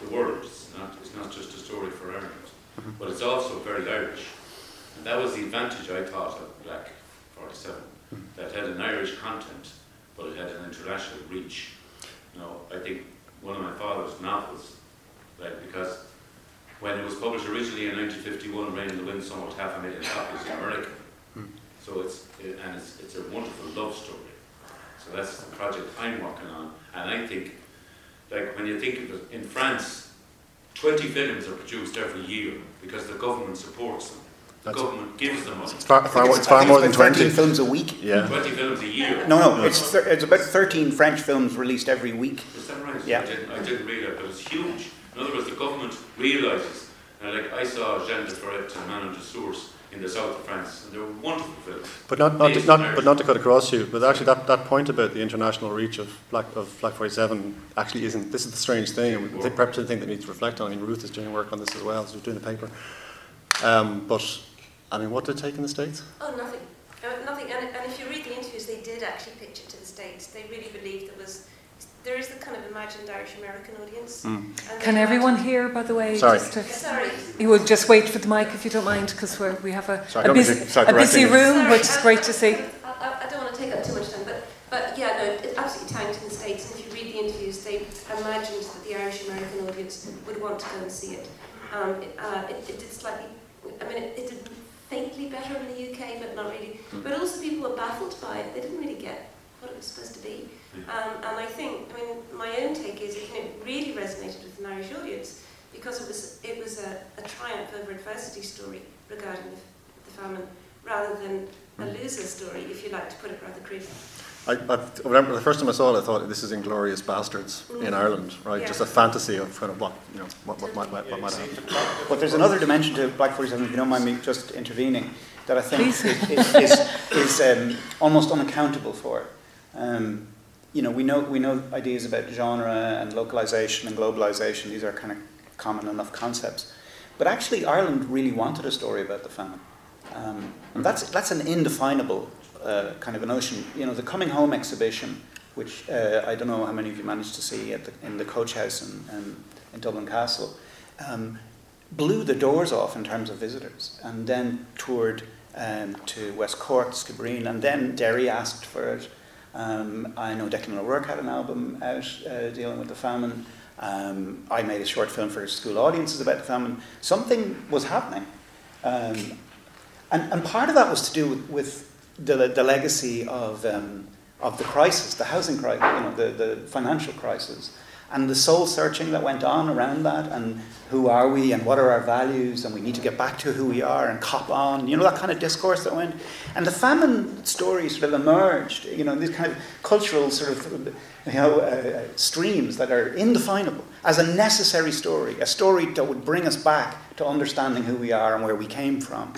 [0.00, 0.38] the world.
[0.42, 2.30] It's not, it's not just a story for Ireland,
[2.78, 2.90] mm-hmm.
[2.98, 4.26] but it's also very Irish.
[4.96, 6.90] And that was the advantage I thought of Black
[7.36, 7.80] 47,
[8.36, 9.70] that had an Irish content,
[10.16, 11.70] but it had an international reach.
[12.34, 13.02] You know, I think
[13.40, 14.76] one of my father's novels,
[15.40, 16.04] right, because
[16.80, 20.02] when it was published originally in 1951, Rain on the Wind sold half a million
[20.02, 20.90] copies in America.
[21.84, 24.18] So it's, it, and it's, it's a wonderful love story.
[25.04, 26.72] So that's the project I'm working on.
[26.94, 27.54] And I think,
[28.30, 30.12] like when you think of it, in France,
[30.74, 34.18] 20 films are produced every year because the government supports them.
[34.64, 35.72] The That's- government gives them money.
[35.72, 37.30] It's far, far, it's, it's far more than about 13 20.
[37.30, 38.02] films a week.
[38.02, 38.26] Yeah.
[38.28, 39.26] 20 films a year.
[39.26, 39.64] No, no, No.
[39.64, 42.44] it's, thir- it's about 13 French films released every week.
[42.56, 43.04] Is that right?
[43.04, 43.20] Yeah.
[43.22, 44.90] I didn't, I didn't realise, but it's huge.
[45.14, 46.90] In other words, the government realises,
[47.22, 50.84] like I saw Jean de Florette and Manon de Source in the south of France,
[50.84, 51.86] and they were wonderful films.
[52.08, 54.64] But not, not, Based not, but not to cut across you, but actually that, that
[54.64, 58.56] point about the international reach of Black, of Black 47 actually isn't, this is the
[58.56, 61.04] strange thing, and we perhaps the thing that needs to reflect on, I mean, Ruth
[61.04, 62.70] is doing work on this as well, so she's doing the paper.
[63.62, 64.24] Um, but,
[64.90, 66.02] I mean, what did it take in the States?
[66.20, 66.60] Oh, nothing.
[67.04, 67.52] Uh, nothing.
[67.52, 70.28] And, and if you read the interviews, they did actually pitch it to the States.
[70.28, 71.11] They really believed
[72.04, 74.24] there was, there is the kind of imagined Irish American audience.
[74.24, 74.80] Mm.
[74.80, 76.16] Can everyone imagined- hear, by the way?
[76.18, 76.38] Sorry.
[76.38, 77.10] Just to, Sorry.
[77.38, 80.08] you will just wait for the mic if you don't mind, because we have a,
[80.08, 82.54] Sorry, I a busy, to a busy room, Sorry, which is I- great to see.
[82.54, 85.24] I, I, I don't want to take up too much time, but, but yeah, no,
[85.48, 86.70] it absolutely tanked in the States.
[86.70, 87.86] And if you read the interviews, they
[88.18, 91.28] imagined that the Irish American audience would want to go and see it.
[91.74, 93.24] Um, it, uh, it, it did slightly,
[93.80, 94.48] I mean, it, it did
[94.90, 96.78] faintly better in the UK, but not really.
[97.02, 98.54] But also, people were baffled by it.
[98.54, 99.30] They didn't really get
[99.60, 100.48] what it was supposed to be.
[100.74, 104.58] Um, and I think, I mean, my own take is it, it really resonated with
[104.60, 109.44] an Irish audience because it was it was a, a triumph over adversity story regarding
[109.44, 109.56] the,
[110.06, 110.46] the famine,
[110.84, 111.46] rather than
[111.78, 113.86] a loser story, if you like to put it rather crudely.
[114.46, 117.70] I, I remember the first time I saw it, I thought this is Inglourious Basterds
[117.70, 117.94] in Mm.
[117.94, 118.60] Ireland, right?
[118.60, 118.66] Yeah.
[118.66, 121.64] Just a fantasy of kind of what you know, what, what might what, might happen.
[122.08, 125.10] But there's another dimension to Black 47, if you don't mind me just intervening,
[125.46, 129.26] that I think is, is, is, is um, almost unaccountable for.
[129.76, 130.26] Um,
[130.72, 134.92] you know, we know, we know ideas about genre and localization and globalization, these are
[134.92, 135.18] kind of
[135.56, 136.72] common enough concepts.
[137.18, 139.60] But actually, Ireland really wanted a story about the famine.
[140.14, 142.30] Um, and that's, that's an indefinable
[142.62, 143.64] uh, kind of a notion.
[143.76, 145.20] You know, the Coming Home exhibition,
[145.54, 148.24] which uh, I don't know how many of you managed to see the, in the
[148.24, 149.36] Coach House in, in,
[149.74, 150.56] in Dublin Castle,
[151.06, 151.38] um,
[151.92, 156.92] blew the doors off in terms of visitors, and then toured um, to West Cork,
[156.92, 159.10] Skibbereen, and then Derry asked for it.
[159.54, 163.44] Um, I know Declan O'Rourke had an album out uh, dealing with the famine.
[163.78, 166.80] Um, I made a short film for school audiences about the famine.
[167.00, 168.26] Something was happening.
[168.84, 169.38] Um,
[170.10, 174.06] and, and part of that was to do with, with the, the legacy of, um,
[174.40, 177.76] of the crisis, the housing crisis, you know, the, the financial crisis,
[178.12, 180.60] and the soul searching that went on around that, and
[180.90, 183.52] who are we, and what are our values, and we need to get back to
[183.52, 186.14] who we are, and cop on, you know, that kind of discourse that went.
[186.54, 190.94] And the famine story sort of emerged, you know, these kind of cultural sort of,
[191.26, 196.24] you know, uh, streams that are indefinable as a necessary story, a story that would
[196.24, 199.32] bring us back to understanding who we are and where we came from.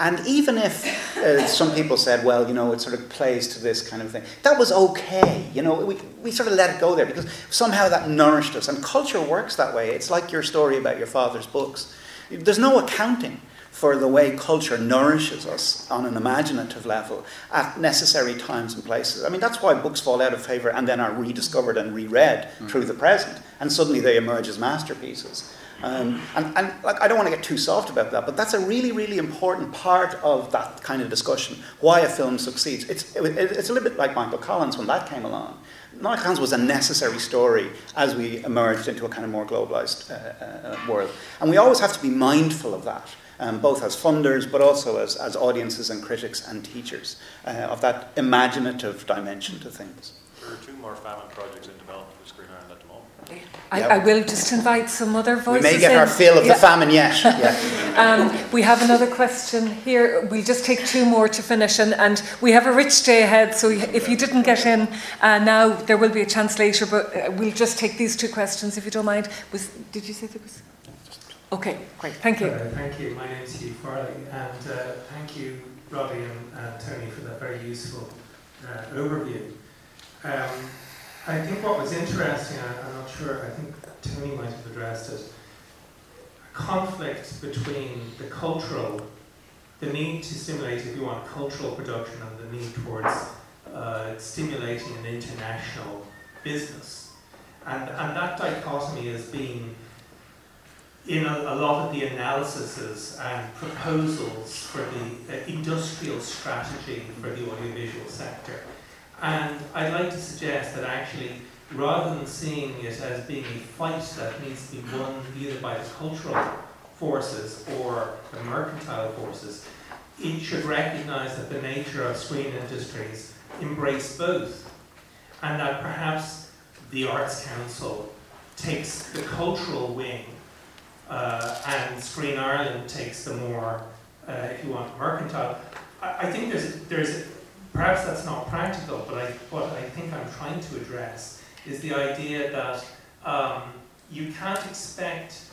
[0.00, 3.60] And even if uh, some people said, well, you know, it sort of plays to
[3.60, 5.44] this kind of thing, that was okay.
[5.52, 8.68] You know, we, we sort of let it go there because somehow that nourished us.
[8.68, 9.90] And culture works that way.
[9.90, 11.94] It's like your story about your father's books.
[12.30, 18.34] There's no accounting for the way culture nourishes us on an imaginative level at necessary
[18.34, 19.24] times and places.
[19.24, 22.48] I mean, that's why books fall out of favour and then are rediscovered and reread
[22.68, 23.38] through the present.
[23.60, 25.54] And suddenly they emerge as masterpieces.
[25.82, 28.54] Um, and and like, I don't want to get too soft about that, but that's
[28.54, 31.56] a really, really important part of that kind of discussion.
[31.80, 32.84] Why a film succeeds.
[32.84, 35.58] It's, it, it's a little bit like Michael Collins when that came along.
[36.00, 40.10] Michael Collins was a necessary story as we emerged into a kind of more globalized
[40.10, 41.10] uh, uh, world.
[41.40, 43.08] And we always have to be mindful of that,
[43.38, 47.16] um, both as funders, but also as, as audiences and critics and teachers,
[47.46, 50.12] uh, of that imaginative dimension to things.
[50.40, 52.80] There are two more famine projects in development with Screen Ireland.
[53.72, 53.86] I, Yeah.
[53.94, 55.46] I will just invite some other voices.
[55.46, 55.72] We voices.
[55.74, 55.98] may get in.
[55.98, 56.54] our fill of Yeah.
[56.54, 57.22] the famine yet.
[57.24, 57.56] Yeah.
[57.90, 60.24] Um, we have another question here.
[60.30, 63.54] We'll just take two more to finish, and, and we have a rich day ahead.
[63.54, 64.88] So if you didn't get in
[65.20, 66.86] uh, now, there will be a chance later.
[66.86, 69.28] But uh, we'll just take these two questions, if you don't mind.
[69.52, 70.62] Was did you say there was?
[71.52, 72.14] Okay, great.
[72.14, 72.46] Thank you.
[72.46, 73.10] Uh, thank you.
[73.16, 75.60] My name is Hugh Farley, and uh, thank you,
[75.90, 78.08] Roddy and uh, Tony, for that very useful
[78.68, 79.42] uh, overview.
[80.22, 80.48] Um,
[81.26, 85.12] I think what was interesting, I, I'm not sure, I think Tony might have addressed
[85.12, 89.06] it, a conflict between the cultural,
[89.80, 93.14] the need to stimulate, if you want, cultural production and the need towards
[93.72, 96.06] uh, stimulating an international
[96.42, 97.12] business.
[97.66, 99.74] And, and that dichotomy has been
[101.06, 107.28] in a, a lot of the analyses and proposals for the uh, industrial strategy for
[107.28, 108.60] the audiovisual sector.
[109.22, 111.32] And I'd like to suggest that actually,
[111.74, 115.76] rather than seeing it as being a fight that needs to be won either by
[115.76, 116.42] the cultural
[116.96, 119.66] forces or the mercantile forces,
[120.22, 124.66] it should recognize that the nature of screen industries embrace both.
[125.42, 126.50] And that perhaps
[126.90, 128.12] the Arts Council
[128.56, 130.24] takes the cultural wing
[131.08, 133.82] uh, and Screen Ireland takes the more,
[134.28, 135.58] uh, if you want, mercantile.
[136.00, 137.26] I, I think there's, there's,
[137.80, 141.94] perhaps that's not practical, but I, what I think I'm trying to address is the
[141.94, 142.84] idea that
[143.24, 143.72] um,
[144.10, 145.46] you can't expect,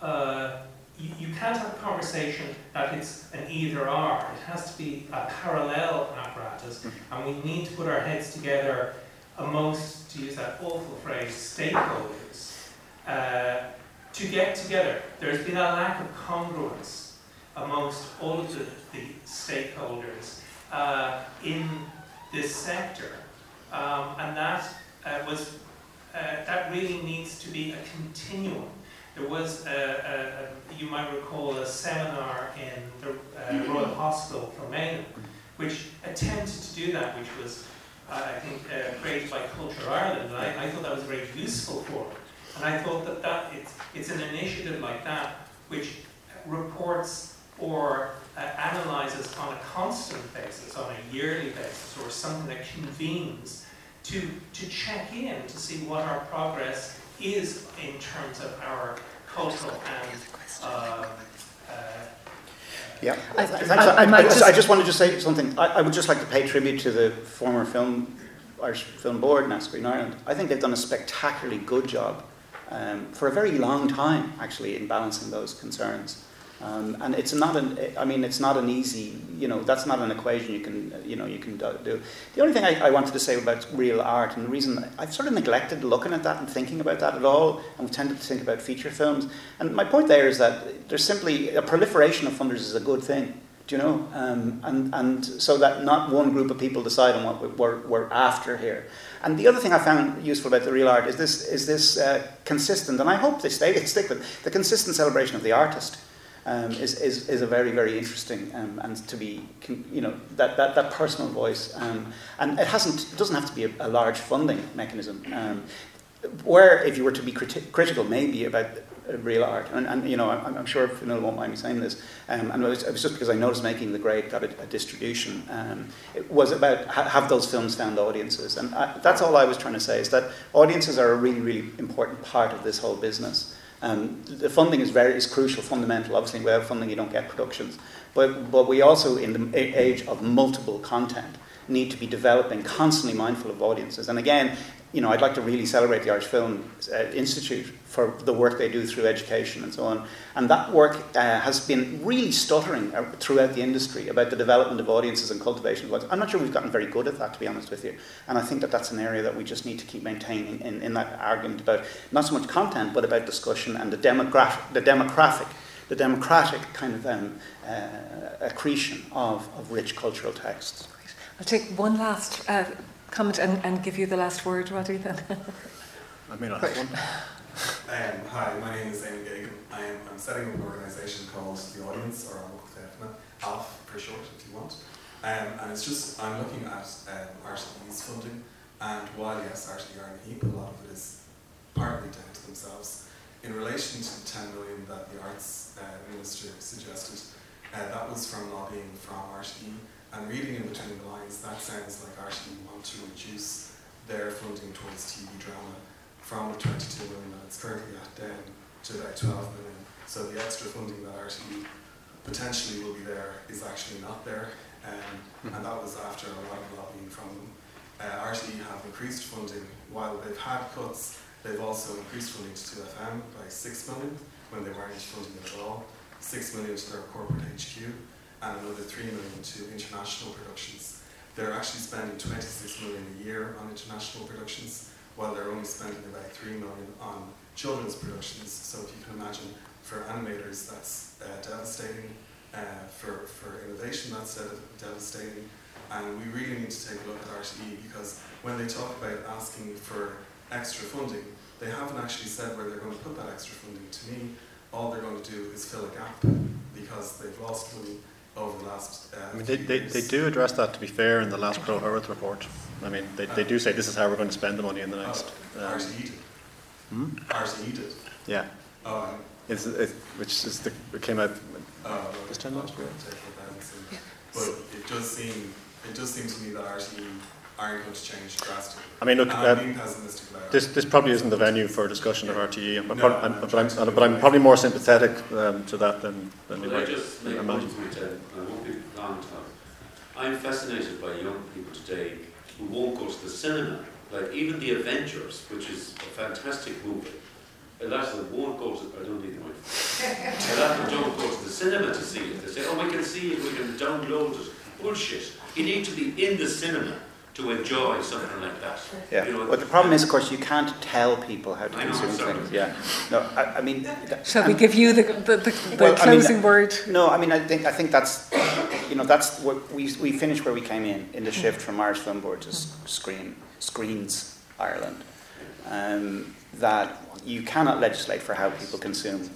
[0.00, 0.58] uh,
[0.96, 4.18] you, you can't have a conversation that it's an either or.
[4.18, 8.94] It has to be a parallel apparatus, and we need to put our heads together
[9.38, 12.68] amongst, to use that awful phrase, stakeholders.
[13.08, 13.56] Uh,
[14.12, 15.02] to get together.
[15.18, 17.14] There's been a lack of congruence
[17.56, 20.42] amongst all of the, the stakeholders
[20.72, 21.68] uh, in
[22.32, 23.10] this sector,
[23.72, 24.68] um, and that
[25.04, 25.58] uh, was
[26.14, 28.68] uh, that really needs to be a continuum.
[29.14, 34.52] There was, a, a, a, you might recall, a seminar in the uh, Royal Hospital
[34.56, 35.04] for Men,
[35.56, 37.66] which attempted to do that, which was,
[38.10, 41.28] uh, I think, uh, created by Culture Ireland, and I, I thought that was very
[41.36, 42.16] useful for it.
[42.56, 45.96] And I thought that, that it's, it's an initiative like that which
[46.46, 52.66] reports or uh, analyzes on a constant basis, on a yearly basis, or something that
[52.68, 53.66] convenes
[54.04, 58.96] to, to check in to see what our progress is in terms of our
[59.32, 60.20] cultural and
[60.62, 61.06] uh,
[61.70, 61.74] uh,
[63.00, 65.58] yeah, I, I, I, I, just, I just wanted to say something.
[65.58, 68.16] I, would just like to pay tribute to the former film
[68.62, 70.14] Irish Film Board and Screen Ireland.
[70.24, 72.24] I think they've done a spectacularly good job
[72.70, 76.24] um, for a very long time, actually, in balancing those concerns.
[76.62, 79.98] Um, and it's not an, I mean, it's not an easy, you know, that's not
[79.98, 82.00] an equation you can, you know, you can do.
[82.34, 85.12] The only thing I, I wanted to say about Reel Art, and the reason I've
[85.12, 88.18] sort of neglected looking at that and thinking about that at all, and we've tended
[88.18, 89.26] to think about feature films.
[89.58, 93.02] And my point there is that there's simply a proliferation of funders is a good
[93.02, 93.40] thing.
[93.66, 94.08] Do you know?
[94.12, 98.10] Um, and, and so that not one group of people decide on what we're, we're
[98.10, 98.86] after here.
[99.24, 101.98] And the other thing I found useful about the Reel Art is this, is this
[101.98, 105.96] uh, consistent, and I hope they stay, stick with the consistent celebration of the artist.
[106.44, 109.46] Um, is, is, is a very, very interesting um, and to be,
[109.92, 111.72] you know, that, that, that personal voice.
[111.76, 115.24] Um, and it hasn't, doesn't have to be a, a large funding mechanism.
[115.32, 115.62] Um,
[116.42, 118.66] where, if you were to be criti- critical, maybe about
[119.08, 119.68] Reel Art.
[119.72, 122.00] And, and you know, I'm, I'm sure Fionnuala won't mind me saying this.
[122.28, 124.62] Um, and it was, it was, just because I noticed making the grade got a,
[124.62, 125.42] a distribution.
[125.50, 129.44] Um, it was about ha- have those films found audiences, and I, that's all I
[129.44, 132.78] was trying to say is that audiences are a really, really important part of this
[132.78, 133.56] whole business.
[133.82, 136.16] Um, the funding is very is crucial, fundamental.
[136.16, 137.78] Obviously, without funding, you don't get productions.
[138.14, 141.36] But but we also, in the age of multiple content,
[141.68, 144.08] need to be developing, constantly mindful of audiences.
[144.08, 144.56] And again,
[144.92, 148.58] you know, I'd like to really celebrate the Irish Film uh, Institute for the work
[148.58, 150.06] they do through education and so on.
[150.34, 154.80] And that work uh, has been really stuttering uh, throughout the industry about the development
[154.80, 156.12] of audiences and cultivation of audiences.
[156.12, 157.96] I'm not sure we've gotten very good at that, to be honest with you.
[158.28, 160.82] And I think that that's an area that we just need to keep maintaining in,
[160.82, 164.82] in that argument about not so much content, but about discussion and the, demographic, the
[164.82, 165.48] demographic,
[165.88, 167.88] the democratic kind of um, uh,
[168.40, 170.88] accretion of, of rich cultural texts.
[171.38, 172.64] I'll take one last uh,
[173.12, 175.20] comment and, and give you the last word, Roddy, then.
[176.30, 176.88] I may not have one.
[177.86, 179.50] Um, hi, my name is Amy Gagan.
[179.70, 182.40] I am, I'm setting up an organisation called The Audience, or
[183.42, 184.76] ALF for short, if you want.
[185.22, 188.42] Um, and it's just, I'm looking at um, RTE's funding,
[188.80, 191.24] and while yes, RTE are in a heap, a lot of it is
[191.74, 193.10] partly down to themselves.
[193.42, 197.20] In relation to the 10 million that the Arts uh, Minister suggested,
[197.74, 199.74] uh, that was from lobbying from RTE
[200.12, 203.76] and reading in between the lines, that sounds like RTE want to reduce
[204.06, 205.74] their funding towards TV drama
[206.20, 208.42] from the 22 million that it's currently at down
[208.84, 209.80] to about 12 million.
[210.06, 211.64] So the extra funding that RTE
[212.24, 214.50] potentially will be there is actually not there.
[214.86, 217.48] Um, and that was after a lot of lobbying from them.
[218.00, 221.20] Uh, RTE have increased funding while they've had cuts.
[221.42, 224.18] They've also increased funding to 2FM by 6 million
[224.50, 225.84] when they weren't funding it at all.
[226.20, 227.82] 6 million to their corporate HQ
[228.42, 231.02] and another 3 million to international productions.
[231.36, 236.30] They're actually spending 26 million a year on international productions, while they're only spending about
[236.32, 238.50] 3 million on children's productions.
[238.50, 239.46] So if you can imagine,
[239.82, 242.10] for animators, that's uh, devastating.
[242.54, 244.38] Uh, for, for innovation, that's
[244.78, 245.48] devastating.
[245.90, 249.24] And we really need to take a look at RTE because when they talk about
[249.36, 250.16] asking for
[250.50, 251.24] extra funding,
[251.60, 253.88] they haven't actually said where they're going to put that extra funding.
[253.90, 254.34] To me,
[254.72, 256.20] all they're going to do is fill a gap
[256.74, 257.96] because they've lost money
[258.36, 259.14] over the last.
[259.14, 259.92] Uh, I mean, they, few they, years.
[259.92, 262.46] they do address that, to be fair, in the last Pro Earth report.
[262.84, 264.80] I mean, they, they do say this is how we're going to spend the money
[264.80, 265.32] in the next.
[265.58, 266.12] Oh, Um, RTE did.
[266.90, 267.04] hmm?
[267.28, 267.92] RTE did.
[268.26, 268.46] Yeah,
[268.84, 269.18] Oh, um,
[269.48, 271.30] it's, it, which is the, it came out
[271.84, 272.86] oh, This time last year?
[273.90, 274.00] year.
[274.32, 275.52] But it does seem,
[275.88, 277.04] it does seem to me that RTE
[277.58, 278.82] aren't going to change drastically.
[279.00, 280.50] I mean, look, uh, being pessimistic about.
[280.52, 283.34] This, this probably isn't the venue for a discussion of RTE, I'm- No, but, I'm
[283.34, 286.76] I'm, but, I'm, but I'm probably more sympathetic um, to that than, than you Well,
[286.78, 287.90] I might just make a point imagine.
[287.90, 289.46] to it, I won't be long time.
[290.16, 292.18] I'm fascinated by young people today
[292.58, 293.80] who won't go to the cinema.
[294.12, 297.10] Like even the Avengers, which is a fantastic movie,
[297.80, 298.92] a lot of them won't go to.
[299.00, 299.54] I don't need the mic.
[300.52, 302.44] A lot of them don't go to the cinema to see it.
[302.44, 303.42] They say, "Oh, we can see it.
[303.42, 304.52] We can download it."
[304.82, 305.32] Bullshit.
[305.56, 306.94] You need to be in the cinema
[307.34, 308.78] to enjoy something like that.
[309.10, 309.24] Yeah.
[309.26, 311.84] You know, But the problem is, of course, you can't tell people how to I
[311.84, 312.34] consume sorry.
[312.34, 312.50] things.
[312.52, 312.74] Yeah.
[313.10, 313.84] No, I, I mean.
[313.84, 316.74] th- Shall we give you the, the, the, the Well, I mean, closing word?
[316.88, 318.30] No, I mean, I think I think that's,
[318.90, 321.80] you know, that's what we we finished where we came in in the shift from
[321.80, 325.02] Irish Film Board to Screen Screens Ireland.
[325.70, 329.30] Um, that you cannot legislate for how people consume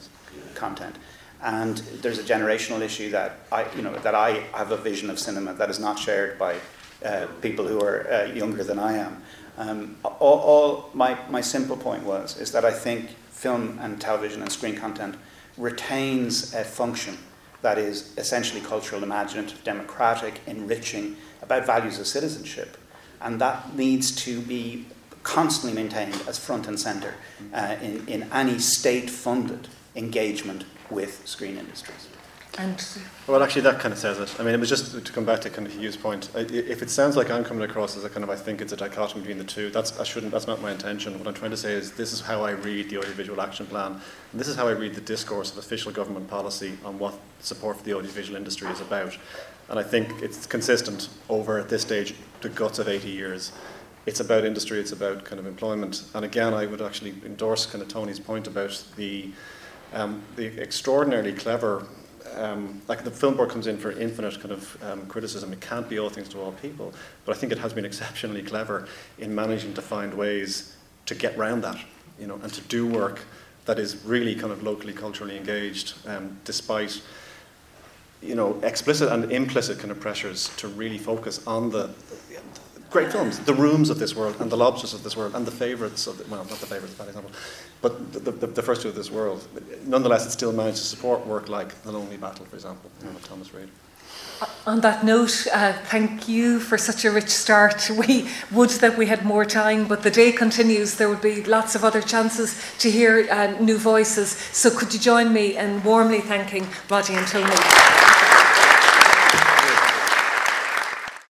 [0.55, 0.97] content,
[1.41, 5.19] and there's a generational issue that I, you know, that I have a vision of
[5.19, 6.57] cinema that is not shared by
[7.05, 9.23] uh, people who are uh, younger than I am.
[9.59, 14.43] Um, all, all my my simple point was is that I think film and television
[14.43, 15.17] and screen content
[15.57, 17.17] retains a function
[17.63, 22.77] that is essentially cultural, imaginative, democratic, enriching, about values of citizenship.
[23.21, 24.87] And that needs to be
[25.23, 27.15] constantly maintained as front and centre
[27.53, 32.06] uh, in, in any state funded engagement with screen industries.
[32.59, 32.83] And
[33.27, 34.35] Well, actually, that kind of says it.
[34.41, 36.31] I mean, it was just to come back to kind of Hugh's point.
[36.35, 38.77] If it sounds like I'm coming across as a kind of, I think it's a
[38.77, 39.71] dichotomy between the two.
[39.71, 40.33] That's I shouldn't.
[40.33, 41.19] That's not my intention.
[41.19, 44.01] What I'm trying to say is, this is how I read the audiovisual action plan,
[44.33, 47.77] and this is how I read the discourse of official government policy on what support
[47.77, 49.17] for the audiovisual industry is about.
[49.69, 53.53] And I think it's consistent over at this stage the guts of 80 years.
[54.07, 54.79] It's about industry.
[54.79, 56.05] It's about kind of employment.
[56.15, 59.31] And again, I would actually endorse kind of Tony's point about the
[59.93, 61.87] um, the extraordinarily clever
[62.37, 65.53] um, like the film board comes in for infinite kind of um, criticism.
[65.53, 66.93] It can't be all things to all people,
[67.25, 68.87] but I think it has been exceptionally clever
[69.19, 70.77] in managing to find ways
[71.07, 71.79] to get round that,
[72.19, 73.21] you know, and to do work
[73.65, 77.01] that is really kind of locally, culturally engaged, um, despite
[78.23, 81.91] you know explicit and implicit kind of pressures to really focus on the,
[82.91, 85.51] great films, the rooms of this world, and the lobsters of this world, and the
[85.51, 87.31] favourites of the, well, not the favourites, bad example,
[87.83, 89.47] but the, the, the first two of this world.
[89.87, 93.53] Nonetheless, it still managed to support work like The Lonely Battle, for example, you Thomas
[93.53, 93.69] Reid.
[94.67, 97.91] on that note, uh, thank you for such a rich start.
[97.97, 100.97] We would that we had more time, but the day continues.
[100.97, 104.31] There would be lots of other chances to hear uh, new voices.
[104.53, 108.46] So could you join me in warmly thanking Roddy and Tony?